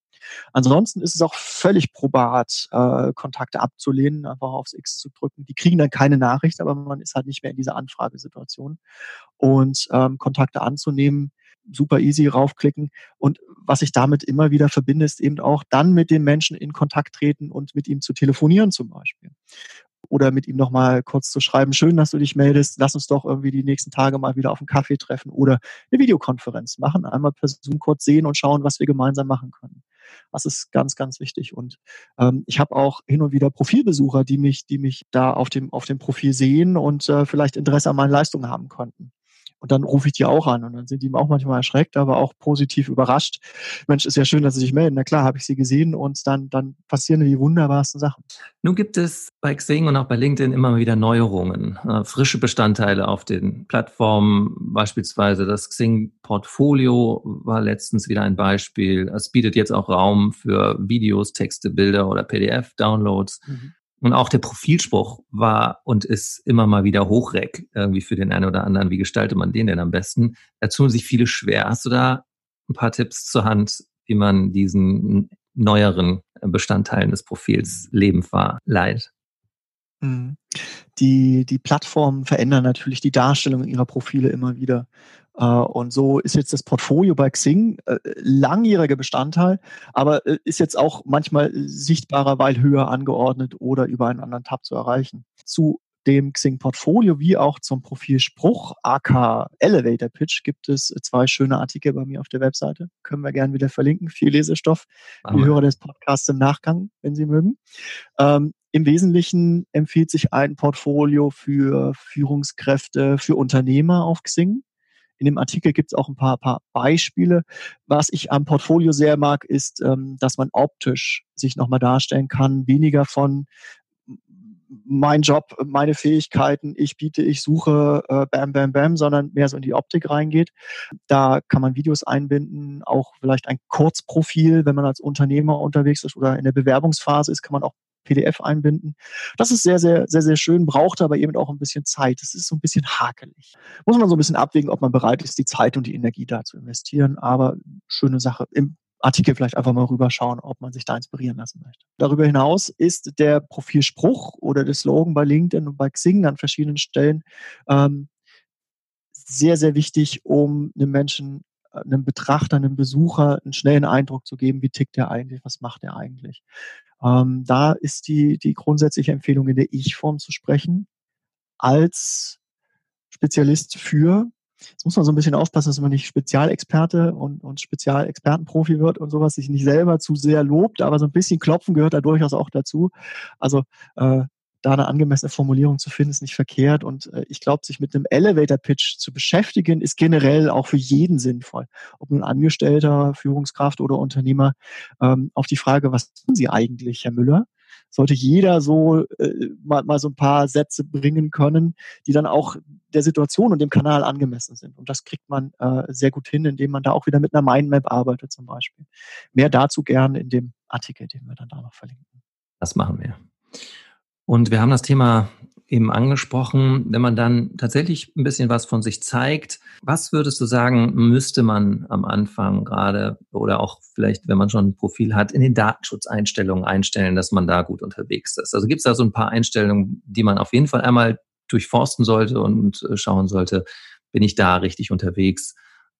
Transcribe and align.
Ansonsten 0.54 1.02
ist 1.02 1.16
es 1.16 1.22
auch 1.22 1.34
völlig 1.36 1.94
probat, 1.94 2.68
äh, 2.72 3.14
Kontakte 3.14 3.60
abzulehnen, 3.60 4.26
einfach 4.26 4.52
aufs 4.52 4.74
X 4.74 4.98
zu 4.98 5.10
drücken. 5.10 5.46
Die 5.46 5.54
kriegen 5.54 5.78
dann 5.78 5.90
keine 5.90 6.18
Nachricht, 6.18 6.62
aber 6.62 6.76
man 6.76 7.02
ist 7.02 7.16
halt 7.16 7.26
nicht 7.26 7.44
mehr 7.44 7.52
in 7.52 7.58
dieser 7.58 7.76
Anfragesituation. 7.76 8.80
Und 9.38 9.88
ähm, 9.92 10.18
Kontakte 10.18 10.62
anzunehmen, 10.62 11.32
super 11.72 12.00
easy 12.00 12.28
raufklicken. 12.28 12.92
Und 13.18 13.40
was 13.66 13.82
ich 13.82 13.92
damit 13.92 14.24
immer 14.24 14.52
wieder 14.52 14.70
verbinde, 14.70 15.06
ist 15.06 15.20
eben 15.20 15.40
auch 15.40 15.64
dann 15.70 15.94
mit 15.94 16.12
dem 16.12 16.24
Menschen 16.24 16.56
in 16.56 16.74
Kontakt 16.74 17.16
treten 17.16 17.52
und 17.52 17.76
mit 17.76 17.88
ihm 17.88 18.02
zu 18.02 18.14
telefonieren 18.14 18.72
zum 18.72 18.90
Beispiel. 18.90 19.32
Oder 20.08 20.32
mit 20.32 20.48
ihm 20.48 20.56
nochmal 20.56 21.02
kurz 21.02 21.32
zu 21.32 21.40
schreiben, 21.40 21.74
schön, 21.74 21.98
dass 21.98 22.12
du 22.12 22.20
dich 22.20 22.36
meldest, 22.36 22.78
lass 22.80 22.94
uns 22.94 23.08
doch 23.08 23.26
irgendwie 23.26 23.50
die 23.50 23.64
nächsten 23.64 23.90
Tage 23.90 24.20
mal 24.20 24.36
wieder 24.36 24.52
auf 24.52 24.60
einen 24.60 24.68
Kaffee 24.68 24.98
treffen 24.98 25.32
oder 25.32 25.60
eine 25.92 26.00
Videokonferenz 26.00 26.78
machen, 26.78 27.06
einmal 27.06 27.32
per 27.32 27.48
Zoom 27.48 27.80
kurz 27.80 28.06
sehen 28.06 28.28
und 28.28 28.38
schauen, 28.38 28.64
was 28.64 28.80
wir 28.80 28.86
gemeinsam 28.86 29.26
machen 29.26 29.50
können. 29.50 29.82
Das 30.32 30.46
ist 30.46 30.72
ganz, 30.72 30.96
ganz 30.96 31.20
wichtig. 31.20 31.56
Und 31.56 31.78
ähm, 32.18 32.44
ich 32.48 32.60
habe 32.60 32.76
auch 32.76 33.02
hin 33.08 33.22
und 33.22 33.32
wieder 33.32 33.50
Profilbesucher, 33.50 34.24
die 34.24 34.38
mich, 34.38 34.66
die 34.66 34.78
mich 34.78 35.06
da 35.12 35.32
auf 35.32 35.50
dem, 35.50 35.72
auf 35.72 35.86
dem 35.86 35.98
Profil 35.98 36.34
sehen 36.34 36.78
und 36.78 37.08
äh, 37.10 37.26
vielleicht 37.26 37.58
Interesse 37.58 37.90
an 37.90 37.96
meinen 37.96 38.12
Leistungen 38.12 38.50
haben 38.50 38.70
konnten. 38.70 39.12
Und 39.66 39.72
dann 39.72 39.84
rufe 39.84 40.10
ich 40.10 40.14
die 40.14 40.26
auch 40.26 40.46
an 40.46 40.64
und 40.64 40.74
dann 40.74 40.86
sind 40.86 41.02
die 41.02 41.12
auch 41.12 41.28
manchmal 41.28 41.58
erschreckt, 41.58 41.98
aber 41.98 42.18
auch 42.18 42.34
positiv 42.38 42.88
überrascht. 42.88 43.40
Mensch, 43.88 44.06
ist 44.06 44.16
ja 44.16 44.24
schön, 44.24 44.44
dass 44.44 44.54
sie 44.54 44.60
sich 44.60 44.74
melden. 44.74 44.94
Na 44.96 45.04
klar, 45.04 45.24
habe 45.24 45.40
ich 45.40 45.46
sie 45.48 45.56
gesehen 45.56 45.96
und 45.96 46.22
dann, 46.28 46.52
dann 46.52 46.76
passieren 46.88 47.22
die 47.22 47.40
wunderbarsten 47.40 48.00
Sachen. 48.00 48.24
Nun 48.62 48.76
gibt 48.76 48.96
es 48.96 49.30
bei 49.42 49.56
Xing 49.56 49.88
und 49.88 49.96
auch 49.96 50.06
bei 50.06 50.18
LinkedIn 50.18 50.54
immer 50.54 50.76
wieder 50.76 50.96
Neuerungen, 50.96 51.80
äh, 51.84 52.04
frische 52.04 52.38
Bestandteile 52.38 53.08
auf 53.08 53.26
den 53.26 53.66
Plattformen, 53.66 54.56
beispielsweise 54.60 55.48
das 55.48 55.68
Xing-Portfolio 55.70 57.24
war 57.24 57.60
letztens 57.60 58.08
wieder 58.08 58.22
ein 58.22 58.36
Beispiel. 58.36 59.12
Es 59.16 59.32
bietet 59.32 59.56
jetzt 59.56 59.72
auch 59.72 59.90
Raum 59.90 60.32
für 60.32 60.78
Videos, 60.80 61.34
Texte, 61.34 61.72
Bilder 61.72 62.08
oder 62.08 62.22
PDF-Downloads. 62.22 63.40
Mhm. 63.48 63.74
Und 64.02 64.14
auch 64.14 64.30
der 64.30 64.40
Profilspruch 64.40 65.22
war 65.32 65.82
und 65.84 66.06
ist 66.06 66.40
immer 66.46 66.68
mal 66.68 66.84
wieder 66.84 67.08
hochreck, 67.08 67.68
irgendwie 67.74 68.02
für 68.02 68.16
den 68.16 68.32
einen 68.32 68.46
oder 68.46 68.64
anderen. 68.64 68.90
Wie 68.90 68.98
gestaltet 68.98 69.38
man 69.38 69.52
den 69.52 69.68
denn 69.68 69.80
am 69.80 69.92
besten? 69.92 70.36
Da 70.60 70.68
tun 70.68 70.90
sich 70.90 71.06
viele 71.06 71.28
schwer. 71.28 71.66
Hast 71.66 71.86
du 71.86 71.90
da 71.90 72.26
ein 72.70 72.74
paar 72.74 72.92
Tipps 72.92 73.26
zur 73.26 73.46
Hand, 73.46 73.84
wie 74.06 74.16
man 74.16 74.52
diesen 74.52 75.30
neueren 75.54 76.22
Bestandteilen 76.42 77.12
des 77.12 77.24
Profils 77.24 77.88
Leben 77.92 78.22
verleiht? 78.22 79.12
Mhm. 80.02 80.38
Die, 81.00 81.46
die 81.46 81.60
Plattformen 81.60 82.26
verändern 82.26 82.64
natürlich 82.64 83.02
die 83.02 83.12
Darstellung 83.12 83.64
ihrer 83.66 83.86
Profile 83.86 84.30
immer 84.30 84.56
wieder. 84.56 84.88
Äh, 85.38 85.46
und 85.46 85.92
so 85.92 86.20
ist 86.20 86.36
jetzt 86.36 86.54
das 86.54 86.64
Portfolio 86.64 87.16
bei 87.16 87.30
Xing 87.30 87.78
äh, 87.86 87.98
langjähriger 88.16 88.96
Bestandteil, 88.96 89.60
aber 89.94 90.26
äh, 90.26 90.38
ist 90.44 90.60
jetzt 90.60 90.78
auch 90.78 91.04
manchmal 91.06 91.52
sichtbarer, 91.54 92.40
weil 92.40 92.60
höher 92.60 92.90
angeordnet 92.90 93.56
oder 93.60 93.86
über 93.86 94.08
einen 94.08 94.20
anderen 94.20 94.44
Tab 94.44 94.66
zu 94.66 94.76
erreichen. 94.76 95.26
Zu 95.46 95.80
dem 96.08 96.34
Xing 96.34 96.60
Portfolio 96.60 97.20
wie 97.20 97.36
auch 97.36 97.60
zum 97.60 97.82
Profil 97.82 98.20
Spruch, 98.20 98.74
AK 98.84 99.48
Elevator 99.60 100.10
Pitch, 100.10 100.44
gibt 100.44 100.70
es 100.70 100.94
zwei 101.02 101.26
schöne 101.26 101.58
Artikel 101.58 101.94
bei 101.94 102.06
mir 102.06 102.20
auf 102.20 102.28
der 102.28 102.42
Webseite. 102.42 102.90
Können 103.02 103.24
wir 103.24 103.32
gerne 103.32 103.54
wieder 103.54 103.70
verlinken. 103.70 104.10
Viel 104.10 104.30
Lesestoff. 104.30 104.86
Die 105.34 105.44
Hörer 105.44 105.62
des 105.62 105.78
Podcasts 105.78 106.30
im 106.30 106.38
Nachgang, 106.38 106.92
wenn 107.02 107.16
Sie 107.16 107.26
mögen. 107.26 107.58
Ähm, 108.20 108.54
Im 108.72 108.86
Wesentlichen 108.86 109.66
empfiehlt 109.72 110.12
sich 110.12 110.32
ein 110.32 110.56
Portfolio 110.56 111.32
für 111.32 111.94
Führungskräfte, 111.96 113.18
für 113.18 113.36
Unternehmer 113.36 114.04
auf 114.04 114.22
Xing. 114.22 114.62
In 115.18 115.26
dem 115.26 115.38
Artikel 115.38 115.74
gibt 115.74 115.92
es 115.92 115.98
auch 115.98 116.10
ein 116.10 116.16
paar, 116.16 116.38
paar 116.38 116.62
Beispiele. 116.74 117.44
Was 117.88 118.10
ich 118.12 118.32
am 118.32 118.46
Portfolio 118.46 118.92
sehr 118.92 119.18
mag, 119.18 119.46
ist, 119.46 119.82
ähm, 119.82 120.18
dass 120.20 120.38
man 120.38 120.50
optisch 120.52 121.24
sich 121.36 121.56
nochmal 121.56 121.80
darstellen 121.80 122.28
kann, 122.28 122.68
weniger 122.68 123.06
von 123.06 123.46
mein 124.86 125.22
Job, 125.22 125.56
meine 125.64 125.94
Fähigkeiten, 125.94 126.74
ich 126.76 126.98
biete, 126.98 127.22
ich 127.22 127.42
suche, 127.42 128.04
äh, 128.10 128.26
bam, 128.30 128.52
bam, 128.52 128.72
bam, 128.72 128.98
sondern 128.98 129.32
mehr 129.34 129.48
so 129.48 129.58
in 129.58 129.62
die 129.62 129.74
Optik 129.74 130.10
reingeht. 130.10 130.50
Da 131.08 131.40
kann 131.48 131.62
man 131.62 131.76
Videos 131.76 132.04
einbinden, 132.04 132.84
auch 132.84 133.14
vielleicht 133.20 133.48
ein 133.48 133.60
Kurzprofil, 133.68 134.66
wenn 134.66 134.76
man 134.76 134.86
als 134.86 135.00
Unternehmer 135.00 135.60
unterwegs 135.60 136.04
ist 136.04 136.16
oder 136.18 136.38
in 136.38 136.44
der 136.44 136.52
Bewerbungsphase 136.52 137.32
ist, 137.32 137.42
kann 137.42 137.54
man 137.54 137.64
auch 137.64 137.74
PDF 138.06 138.40
einbinden. 138.40 138.96
Das 139.38 139.52
ist 139.52 139.64
sehr, 139.64 139.80
sehr, 139.80 140.06
sehr, 140.08 140.22
sehr 140.22 140.38
schön, 140.38 140.66
braucht 140.66 141.02
aber 141.02 141.18
eben 141.18 141.36
auch 141.36 141.50
ein 141.50 141.60
bisschen 141.60 141.84
Zeit. 141.84 142.22
Es 142.22 142.34
ist 142.34 142.48
so 142.48 142.56
ein 142.56 142.62
bisschen 142.62 142.86
hakelig. 142.86 143.54
Muss 143.86 143.98
man 143.98 144.08
so 144.08 144.16
ein 144.16 144.18
bisschen 144.18 144.38
abwägen, 144.38 144.70
ob 144.70 144.80
man 144.80 144.92
bereit 144.92 145.22
ist, 145.22 145.38
die 145.38 145.46
Zeit 145.46 145.76
und 145.76 145.88
die 145.88 145.96
Energie 145.96 146.26
da 146.26 146.44
zu 146.44 146.58
investieren. 146.58 147.18
Aber 147.18 147.58
schöne 147.88 148.20
Sache. 148.20 148.46
Im 148.52 148.78
Artikel 149.00 149.36
vielleicht 149.36 149.58
einfach 149.58 149.74
mal 149.74 149.86
rüberschauen, 149.86 150.40
ob 150.40 150.60
man 150.62 150.74
sich 150.74 150.86
da 150.86 150.96
inspirieren 150.96 151.38
lassen 151.38 151.62
möchte. 151.64 151.86
Darüber 151.98 152.26
hinaus 152.26 152.70
ist 152.70 153.20
der 153.20 153.40
Profilspruch 153.40 154.36
oder 154.40 154.64
der 154.64 154.74
Slogan 154.74 155.14
bei 155.14 155.24
LinkedIn 155.24 155.68
und 155.68 155.78
bei 155.78 155.90
Xing 155.90 156.26
an 156.26 156.38
verschiedenen 156.38 156.78
Stellen 156.78 157.24
ähm, 157.70 158.08
sehr, 159.14 159.58
sehr 159.58 159.76
wichtig, 159.76 160.22
um 160.24 160.72
einem 160.76 160.92
Menschen, 160.92 161.44
einem 161.72 162.06
Betrachter, 162.06 162.58
einem 162.58 162.76
Besucher 162.76 163.40
einen 163.44 163.54
schnellen 163.54 163.86
Eindruck 163.86 164.26
zu 164.26 164.38
geben, 164.38 164.62
wie 164.62 164.70
tickt 164.70 164.96
der 164.96 165.12
eigentlich, 165.12 165.42
was 165.44 165.62
macht 165.62 165.84
er 165.84 165.98
eigentlich. 165.98 166.42
Ähm, 167.06 167.44
da 167.46 167.74
ist 167.74 168.08
die, 168.08 168.40
die 168.40 168.54
grundsätzliche 168.54 169.12
Empfehlung, 169.12 169.48
in 169.48 169.56
der 169.56 169.68
Ich-Form 169.72 170.18
zu 170.18 170.32
sprechen, 170.32 170.88
als 171.58 172.40
Spezialist 173.10 173.78
für. 173.78 174.26
Jetzt 174.60 174.86
muss 174.86 174.96
man 174.96 175.06
so 175.06 175.12
ein 175.12 175.16
bisschen 175.16 175.36
aufpassen, 175.36 175.70
dass 175.70 175.80
man 175.80 175.92
nicht 175.92 176.08
Spezialexperte 176.08 177.14
und, 177.14 177.44
und 177.44 177.62
Spezialexpertenprofi 177.62 178.80
wird 178.80 178.98
und 178.98 179.12
sowas, 179.12 179.36
sich 179.36 179.50
nicht 179.50 179.64
selber 179.64 180.00
zu 180.00 180.16
sehr 180.16 180.44
lobt, 180.44 180.82
aber 180.82 180.98
so 180.98 181.06
ein 181.06 181.12
bisschen 181.12 181.40
klopfen 181.40 181.76
gehört 181.76 181.94
da 181.94 182.02
durchaus 182.02 182.34
auch 182.34 182.50
dazu. 182.50 182.90
Also 183.40 183.64
äh, 183.98 184.24
da 184.66 184.74
eine 184.74 184.88
angemessene 184.88 185.30
Formulierung 185.30 185.78
zu 185.78 185.90
finden, 185.90 186.12
ist 186.12 186.24
nicht 186.24 186.36
verkehrt. 186.36 186.84
Und 186.84 187.14
äh, 187.14 187.26
ich 187.30 187.40
glaube, 187.40 187.66
sich 187.66 187.80
mit 187.80 187.94
einem 187.94 188.06
Elevator-Pitch 188.10 188.98
zu 188.98 189.14
beschäftigen, 189.14 189.82
ist 189.82 189.96
generell 189.96 190.50
auch 190.50 190.68
für 190.68 190.78
jeden 190.78 191.20
sinnvoll. 191.20 191.68
Ob 192.00 192.10
nun 192.10 192.24
Angestellter, 192.24 193.14
Führungskraft 193.14 193.80
oder 193.80 193.98
Unternehmer, 194.00 194.54
ähm, 195.02 195.32
auf 195.36 195.46
die 195.46 195.58
Frage, 195.58 195.92
was 195.92 196.14
tun 196.14 196.36
Sie 196.36 196.50
eigentlich, 196.50 197.06
Herr 197.06 197.12
Müller? 197.12 197.46
Sollte 197.92 198.16
jeder 198.16 198.60
so 198.60 199.06
äh, 199.20 199.50
mal, 199.64 199.84
mal 199.84 200.00
so 200.00 200.10
ein 200.10 200.16
paar 200.16 200.48
Sätze 200.48 200.84
bringen 200.84 201.30
können, 201.30 201.76
die 202.08 202.12
dann 202.12 202.26
auch 202.26 202.56
der 202.94 203.04
Situation 203.04 203.52
und 203.52 203.62
dem 203.62 203.70
Kanal 203.70 204.04
angemessen 204.04 204.56
sind. 204.56 204.78
Und 204.78 204.90
das 204.90 205.04
kriegt 205.04 205.30
man 205.30 205.52
äh, 205.60 205.84
sehr 205.90 206.10
gut 206.10 206.28
hin, 206.28 206.46
indem 206.46 206.72
man 206.72 206.82
da 206.82 206.92
auch 206.92 207.06
wieder 207.06 207.20
mit 207.20 207.36
einer 207.36 207.44
Mindmap 207.44 207.92
arbeitet 207.92 208.32
zum 208.32 208.48
Beispiel. 208.48 208.86
Mehr 209.34 209.50
dazu 209.50 209.84
gerne 209.84 210.20
in 210.20 210.30
dem 210.30 210.54
Artikel, 210.68 211.08
den 211.08 211.26
wir 211.28 211.36
dann 211.36 211.50
da 211.50 211.62
noch 211.62 211.74
verlinken. 211.74 212.24
Das 212.60 212.76
machen 212.76 213.00
wir. 213.00 213.16
Und 214.26 214.52
wir 214.52 214.60
haben 214.60 214.72
das 214.72 214.82
Thema 214.82 215.30
eben 215.68 215.92
angesprochen, 215.92 216.86
wenn 216.90 217.02
man 217.02 217.16
dann 217.16 217.58
tatsächlich 217.58 218.16
ein 218.16 218.24
bisschen 218.24 218.50
was 218.50 218.66
von 218.66 218.84
sich 218.84 219.02
zeigt, 219.02 219.60
was 219.82 220.12
würdest 220.12 220.40
du 220.40 220.46
sagen, 220.46 220.94
müsste 220.94 221.42
man 221.42 221.86
am 221.90 222.06
Anfang 222.06 222.66
gerade 222.66 223.18
oder 223.32 223.60
auch 223.60 223.80
vielleicht, 223.96 224.28
wenn 224.28 224.38
man 224.38 224.50
schon 224.50 224.68
ein 224.68 224.76
Profil 224.76 225.16
hat, 225.16 225.32
in 225.32 225.42
den 225.42 225.56
Datenschutzeinstellungen 225.56 226.66
einstellen, 226.66 227.16
dass 227.16 227.32
man 227.32 227.48
da 227.48 227.64
gut 227.64 227.82
unterwegs 227.82 228.38
ist? 228.38 228.54
Also 228.54 228.68
gibt 228.68 228.80
es 228.80 228.84
da 228.84 228.94
so 228.94 229.04
ein 229.04 229.12
paar 229.12 229.30
Einstellungen, 229.30 230.04
die 230.06 230.24
man 230.24 230.38
auf 230.38 230.54
jeden 230.54 230.68
Fall 230.68 230.82
einmal 230.82 231.20
durchforsten 231.48 232.06
sollte 232.06 232.40
und 232.40 232.84
äh, 232.84 232.98
schauen 232.98 233.28
sollte, 233.28 233.66
bin 234.12 234.24
ich 234.24 234.36
da 234.36 234.58
richtig 234.58 234.92
unterwegs? 234.92 235.56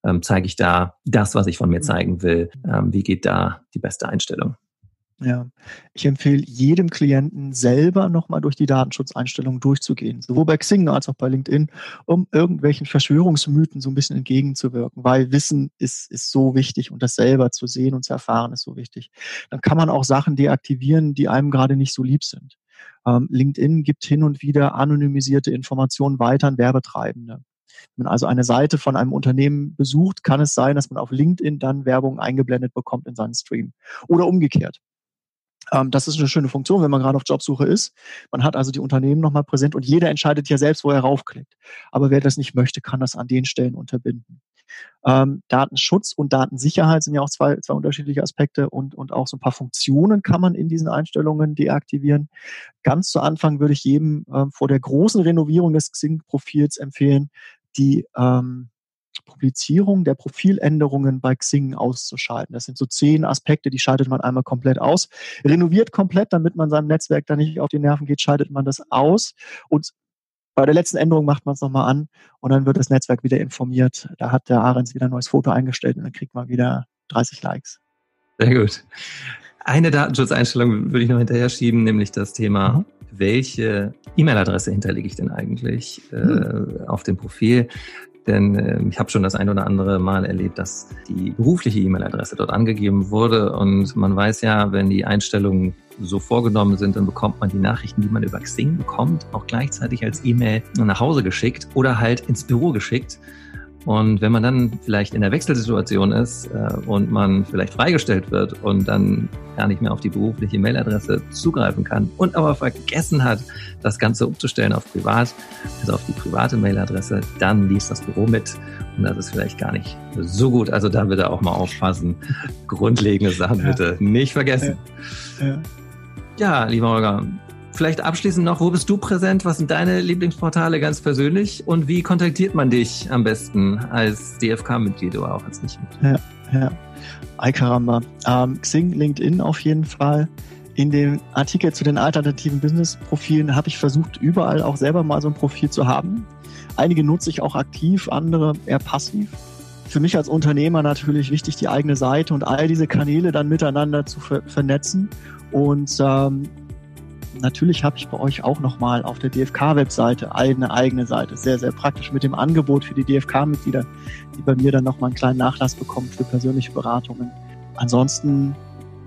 Ähm, 0.06 0.22
zeige 0.22 0.46
ich 0.46 0.56
da 0.56 0.96
das, 1.06 1.34
was 1.34 1.48
ich 1.48 1.58
von 1.58 1.70
mir 1.70 1.80
mhm. 1.80 1.84
zeigen 1.84 2.22
will? 2.22 2.52
Ähm, 2.68 2.94
wie 2.94 3.04
geht 3.04 3.26
da 3.26 3.62
die 3.74 3.80
beste 3.80 4.08
Einstellung? 4.08 4.56
Ja, 5.22 5.48
ich 5.94 6.06
empfehle 6.06 6.44
jedem 6.46 6.90
Klienten 6.90 7.54
selber 7.54 8.10
nochmal 8.10 8.42
durch 8.42 8.58
die 8.58 8.66
Datenschutzeinstellungen 8.66 9.62
durchzugehen, 9.62 10.22
sowohl 10.22 10.44
bei 10.44 10.58
Xing 10.58 10.90
als 10.90 11.08
auch 11.08 11.14
bei 11.14 11.30
LinkedIn, 11.30 11.72
um 12.06 12.28
irgendwelchen 12.34 12.86
Verschwörungsmythen 12.86 13.80
so 13.80 13.90
ein 13.90 13.96
bisschen 13.96 14.18
entgegenzuwirken, 14.18 15.06
weil 15.06 15.32
Wissen 15.32 15.72
ist, 15.78 16.12
ist 16.12 16.32
so 16.32 16.54
wichtig 16.54 16.92
und 16.92 17.02
das 17.02 17.16
selber 17.16 17.52
zu 17.52 17.66
sehen 17.66 17.94
und 17.94 18.04
zu 18.04 18.12
erfahren 18.12 18.52
ist 18.52 18.64
so 18.64 18.76
wichtig. 18.76 19.10
Dann 19.50 19.62
kann 19.62 19.78
man 19.78 19.90
auch 19.90 20.04
Sachen 20.04 20.36
deaktivieren, 20.36 21.14
die 21.14 21.30
einem 21.30 21.50
gerade 21.50 21.78
nicht 21.78 21.94
so 21.94 22.04
lieb 22.04 22.26
sind. 22.26 22.58
Ähm, 23.08 23.30
LinkedIn 23.32 23.84
gibt 23.84 24.04
hin 24.04 24.22
und 24.22 24.42
wieder 24.42 24.76
anonymisierte 24.76 25.52
Informationen 25.52 26.20
weiter 26.20 26.48
an 26.50 26.58
Werbetreibende. 26.58 27.42
Wenn 27.96 28.04
man 28.04 28.12
also 28.12 28.26
eine 28.26 28.44
Seite 28.44 28.78
von 28.78 28.98
einem 28.98 29.14
Unternehmen 29.14 29.76
besucht, 29.78 30.24
kann 30.24 30.42
es 30.42 30.54
sein, 30.54 30.76
dass 30.76 30.90
man 30.90 31.02
auf 31.02 31.12
LinkedIn 31.12 31.60
dann 31.60 31.86
Werbung 31.86 32.20
eingeblendet 32.20 32.74
bekommt 32.74 33.08
in 33.08 33.16
seinen 33.16 33.34
Stream. 33.34 33.72
Oder 34.10 34.28
umgekehrt. 34.28 34.82
Ähm, 35.72 35.92
das 35.92 36.08
ist 36.08 36.20
eine 36.20 36.28
schöne 36.28 36.50
Funktion, 36.50 36.82
wenn 36.82 36.92
man 36.92 37.02
gerade 37.02 37.16
auf 37.16 37.24
Jobsuche 37.26 37.66
ist. 37.66 37.94
Man 38.32 38.44
hat 38.44 38.56
also 38.56 38.72
die 38.72 38.80
Unternehmen 38.80 39.22
nochmal 39.22 39.44
präsent 39.44 39.76
und 39.76 39.86
jeder 39.86 40.10
entscheidet 40.10 40.50
ja 40.50 40.58
selbst, 40.58 40.84
wo 40.84 40.92
er 40.92 41.00
raufklickt. 41.00 41.56
Aber 41.92 42.10
wer 42.10 42.20
das 42.20 42.38
nicht 42.38 42.56
möchte, 42.56 42.82
kann 42.82 43.00
das 43.00 43.16
an 43.16 43.28
den 43.28 43.46
Stellen 43.46 43.76
unterbinden. 43.76 44.42
Ähm, 45.06 45.44
Datenschutz 45.48 46.14
und 46.14 46.34
Datensicherheit 46.34 47.04
sind 47.04 47.14
ja 47.14 47.22
auch 47.22 47.30
zwei, 47.30 47.58
zwei 47.58 47.76
unterschiedliche 47.76 48.24
Aspekte 48.24 48.70
und, 48.70 48.96
und 48.96 49.12
auch 49.12 49.28
so 49.28 49.38
ein 49.38 49.40
paar 49.40 49.52
Funktionen 49.52 50.24
kann 50.24 50.42
man 50.42 50.56
in 50.56 50.68
diesen 50.68 50.88
Einstellungen 50.88 51.56
deaktivieren. 51.56 52.30
Ganz 52.84 53.10
zu 53.10 53.20
Anfang 53.20 53.60
würde 53.60 53.74
ich 53.74 53.84
jedem 53.84 54.26
ähm, 54.34 54.52
vor 54.52 54.68
der 54.68 54.80
großen 54.80 55.22
Renovierung 55.22 55.74
des 55.74 55.92
Xing-Profils 55.92 56.78
empfehlen, 56.78 57.30
die 57.78 58.06
ähm, 58.18 58.70
Publizierung 59.24 60.04
der 60.04 60.16
Profiländerungen 60.16 61.22
bei 61.22 61.36
Xing 61.36 61.74
auszuschalten. 61.74 62.54
Das 62.54 62.66
sind 62.66 62.78
so 62.78 62.86
zehn 62.86 63.26
Aspekte, 63.26 63.70
die 63.70 63.80
schaltet 63.80 64.08
man 64.08 64.22
einmal 64.22 64.44
komplett 64.44 64.80
aus. 64.80 65.10
Renoviert 65.44 65.92
komplett, 65.92 66.34
damit 66.34 66.56
man 66.56 66.70
seinem 66.70 66.88
Netzwerk 66.88 67.26
da 67.28 67.36
nicht 67.36 67.60
auf 67.60 67.70
die 67.70 67.80
Nerven 67.80 68.06
geht, 68.06 68.22
schaltet 68.22 68.52
man 68.52 68.66
das 68.66 68.82
aus 68.92 69.34
und 69.70 69.92
bei 70.56 70.66
der 70.66 70.74
letzten 70.74 70.98
Änderung 70.98 71.26
macht 71.26 71.46
man 71.46 71.54
es 71.54 71.62
nochmal 71.62 71.90
an 71.90 72.08
und 72.40 72.52
dann 72.52 72.66
wird 72.66 72.78
das 72.78 72.90
Netzwerk 72.90 73.24
wieder 73.24 73.40
informiert. 73.40 74.10
Da 74.18 74.32
hat 74.32 74.48
der 74.48 74.62
Ahrens 74.62 74.96
wieder 74.96 75.06
ein 75.06 75.12
neues 75.12 75.28
Foto 75.28 75.52
eingestellt 75.52 75.98
und 75.98 76.04
dann 76.04 76.14
kriegt 76.14 76.34
man 76.34 76.48
wieder 76.48 76.86
30 77.10 77.44
Likes. 77.44 77.82
Sehr 78.40 78.54
gut. 78.56 78.84
Eine 79.60 79.92
Datenschutzeinstellung 79.92 80.92
würde 80.92 81.04
ich 81.04 81.10
noch 81.10 81.18
hinterher 81.18 81.50
schieben, 81.50 81.84
nämlich 81.84 82.12
das 82.12 82.34
Thema, 82.34 82.70
mhm. 82.70 82.86
welche 83.12 83.94
E-Mail-Adresse 84.16 84.72
hinterlege 84.72 85.08
ich 85.08 85.16
denn 85.16 85.30
eigentlich 85.30 86.02
äh, 86.14 86.18
mhm. 86.18 86.88
auf 86.88 87.04
dem 87.04 87.18
Profil? 87.18 87.68
Denn 88.28 88.56
äh, 88.56 88.82
ich 88.90 89.00
habe 89.00 89.10
schon 89.10 89.24
das 89.24 89.36
ein 89.36 89.50
oder 89.50 89.68
andere 89.68 90.00
Mal 90.00 90.26
erlebt, 90.26 90.58
dass 90.58 90.90
die 91.08 91.32
berufliche 91.32 91.80
E-Mail-Adresse 91.80 92.36
dort 92.36 92.50
angegeben 92.50 93.12
wurde. 93.12 93.54
Und 93.54 93.96
man 93.96 94.16
weiß 94.16 94.42
ja, 94.42 94.72
wenn 94.72 94.90
die 94.90 95.06
Einstellungen 95.06 95.76
so 96.02 96.20
vorgenommen 96.20 96.78
sind, 96.78 96.96
dann 96.96 97.06
bekommt 97.06 97.40
man 97.40 97.50
die 97.50 97.58
Nachrichten, 97.58 98.02
die 98.02 98.10
man 98.10 98.24
über 98.24 98.40
Xing 98.40 98.78
bekommt, 98.78 99.26
auch 99.32 99.48
gleichzeitig 99.48 100.04
als 100.04 100.26
E-Mail 100.26 100.62
nach 100.78 101.00
Hause 101.00 101.24
geschickt 101.24 101.68
oder 101.74 102.00
halt 102.00 102.22
ins 102.22 102.44
Büro 102.44 102.72
geschickt. 102.72 103.20
Und 103.86 104.20
wenn 104.20 104.32
man 104.32 104.42
dann 104.42 104.80
vielleicht 104.84 105.14
in 105.14 105.22
der 105.22 105.32
Wechselsituation 105.32 106.12
ist 106.12 106.48
äh, 106.48 106.74
und 106.88 107.12
man 107.12 107.46
vielleicht 107.46 107.74
freigestellt 107.74 108.32
wird 108.32 108.64
und 108.64 108.88
dann 108.88 109.30
gar 109.56 109.68
nicht 109.68 109.82
mehr 109.82 109.92
auf 109.92 110.02
die 110.02 110.10
berufliche 110.10 110.58
Mailadresse 110.58 111.22
zugreifen 111.30 111.84
kann 111.84 112.10
und 112.18 112.36
aber 112.36 112.56
vergessen 112.56 113.24
hat, 113.24 113.40
das 113.84 114.00
Ganze 114.00 114.26
umzustellen 114.26 114.74
auf 114.74 114.92
privat, 114.92 115.34
also 115.82 115.94
auf 115.94 116.06
die 116.08 116.14
private 116.14 116.58
Mailadresse, 116.58 117.22
dann 117.40 117.70
liest 117.70 117.92
das 117.92 118.02
Büro 118.02 118.26
mit 118.26 118.56
und 118.98 119.04
das 119.04 119.18
ist 119.18 119.32
vielleicht 119.32 119.60
gar 119.60 119.72
nicht 119.72 119.96
so 120.20 120.50
gut. 120.50 120.72
Also 120.72 120.90
da 120.90 121.04
bitte 121.04 121.30
auch 121.30 121.42
mal 121.42 121.52
aufpassen. 121.52 122.16
Grundlegende 122.68 123.34
Sachen 123.34 123.64
bitte 123.64 123.98
nicht 124.00 124.34
vergessen. 124.34 124.78
Ja, 125.40 125.46
ja. 125.46 125.62
ja 126.38 126.66
lieber 126.66 126.90
Holger, 126.90 127.26
Vielleicht 127.76 128.00
abschließend 128.00 128.46
noch, 128.46 128.62
wo 128.62 128.72
bist 128.72 128.90
du 128.90 128.98
präsent? 128.98 129.44
Was 129.44 129.58
sind 129.58 129.70
deine 129.70 130.00
Lieblingsportale 130.00 130.80
ganz 130.80 131.02
persönlich? 131.02 131.68
Und 131.68 131.90
wie 131.90 132.02
kontaktiert 132.02 132.56
man 132.56 132.70
dich 132.70 133.12
am 133.12 133.26
besten 133.26 133.80
als 133.92 134.38
DFK-Mitglied 134.38 135.18
oder 135.18 135.36
auch 135.36 135.44
als 135.44 135.62
Nicht-Mitglied? 135.62 136.20
Ja, 136.54 136.60
ja. 136.60 136.72
Ay 137.36 137.52
caramba. 137.52 138.00
Ähm, 138.26 138.62
Xing, 138.62 138.94
LinkedIn 138.94 139.42
auf 139.42 139.60
jeden 139.60 139.84
Fall. 139.84 140.30
In 140.76 140.90
dem 140.90 141.20
Artikel 141.34 141.74
zu 141.74 141.84
den 141.84 141.98
alternativen 141.98 142.62
Business-Profilen 142.62 143.58
habe 143.58 143.68
ich 143.68 143.78
versucht, 143.78 144.18
überall 144.22 144.62
auch 144.62 144.78
selber 144.78 145.04
mal 145.04 145.22
so 145.22 145.28
ein 145.28 145.34
Profil 145.34 145.70
zu 145.70 145.86
haben. 145.86 146.26
Einige 146.78 147.04
nutze 147.04 147.30
ich 147.30 147.42
auch 147.42 147.56
aktiv, 147.56 148.08
andere 148.08 148.54
eher 148.66 148.80
passiv. 148.80 149.30
Für 149.90 150.00
mich 150.00 150.16
als 150.16 150.30
Unternehmer 150.30 150.82
natürlich 150.82 151.30
wichtig, 151.30 151.58
die 151.58 151.68
eigene 151.68 151.98
Seite 151.98 152.34
und 152.34 152.48
all 152.48 152.70
diese 152.70 152.88
Kanäle 152.88 153.34
dann 153.34 153.50
miteinander 153.50 154.06
zu 154.06 154.22
ver 154.22 154.44
vernetzen. 154.48 155.10
Und 155.52 155.98
ähm, 156.00 156.44
Natürlich 157.42 157.84
habe 157.84 157.98
ich 157.98 158.08
bei 158.08 158.20
euch 158.20 158.44
auch 158.44 158.60
nochmal 158.60 159.04
auf 159.04 159.20
der 159.20 159.30
DFK-Webseite 159.30 160.34
eine 160.34 160.72
eigene 160.72 161.06
Seite. 161.06 161.36
Sehr, 161.38 161.60
sehr 161.60 161.72
praktisch 161.72 162.12
mit 162.12 162.24
dem 162.24 162.34
Angebot 162.34 162.86
für 162.86 162.94
die 162.94 163.04
DFK-Mitglieder, 163.04 163.86
die 164.38 164.42
bei 164.42 164.56
mir 164.56 164.72
dann 164.72 164.84
nochmal 164.84 165.10
einen 165.10 165.16
kleinen 165.16 165.38
Nachlass 165.38 165.76
bekommen 165.76 166.08
für 166.08 166.24
persönliche 166.24 166.72
Beratungen. 166.72 167.32
Ansonsten 167.76 168.56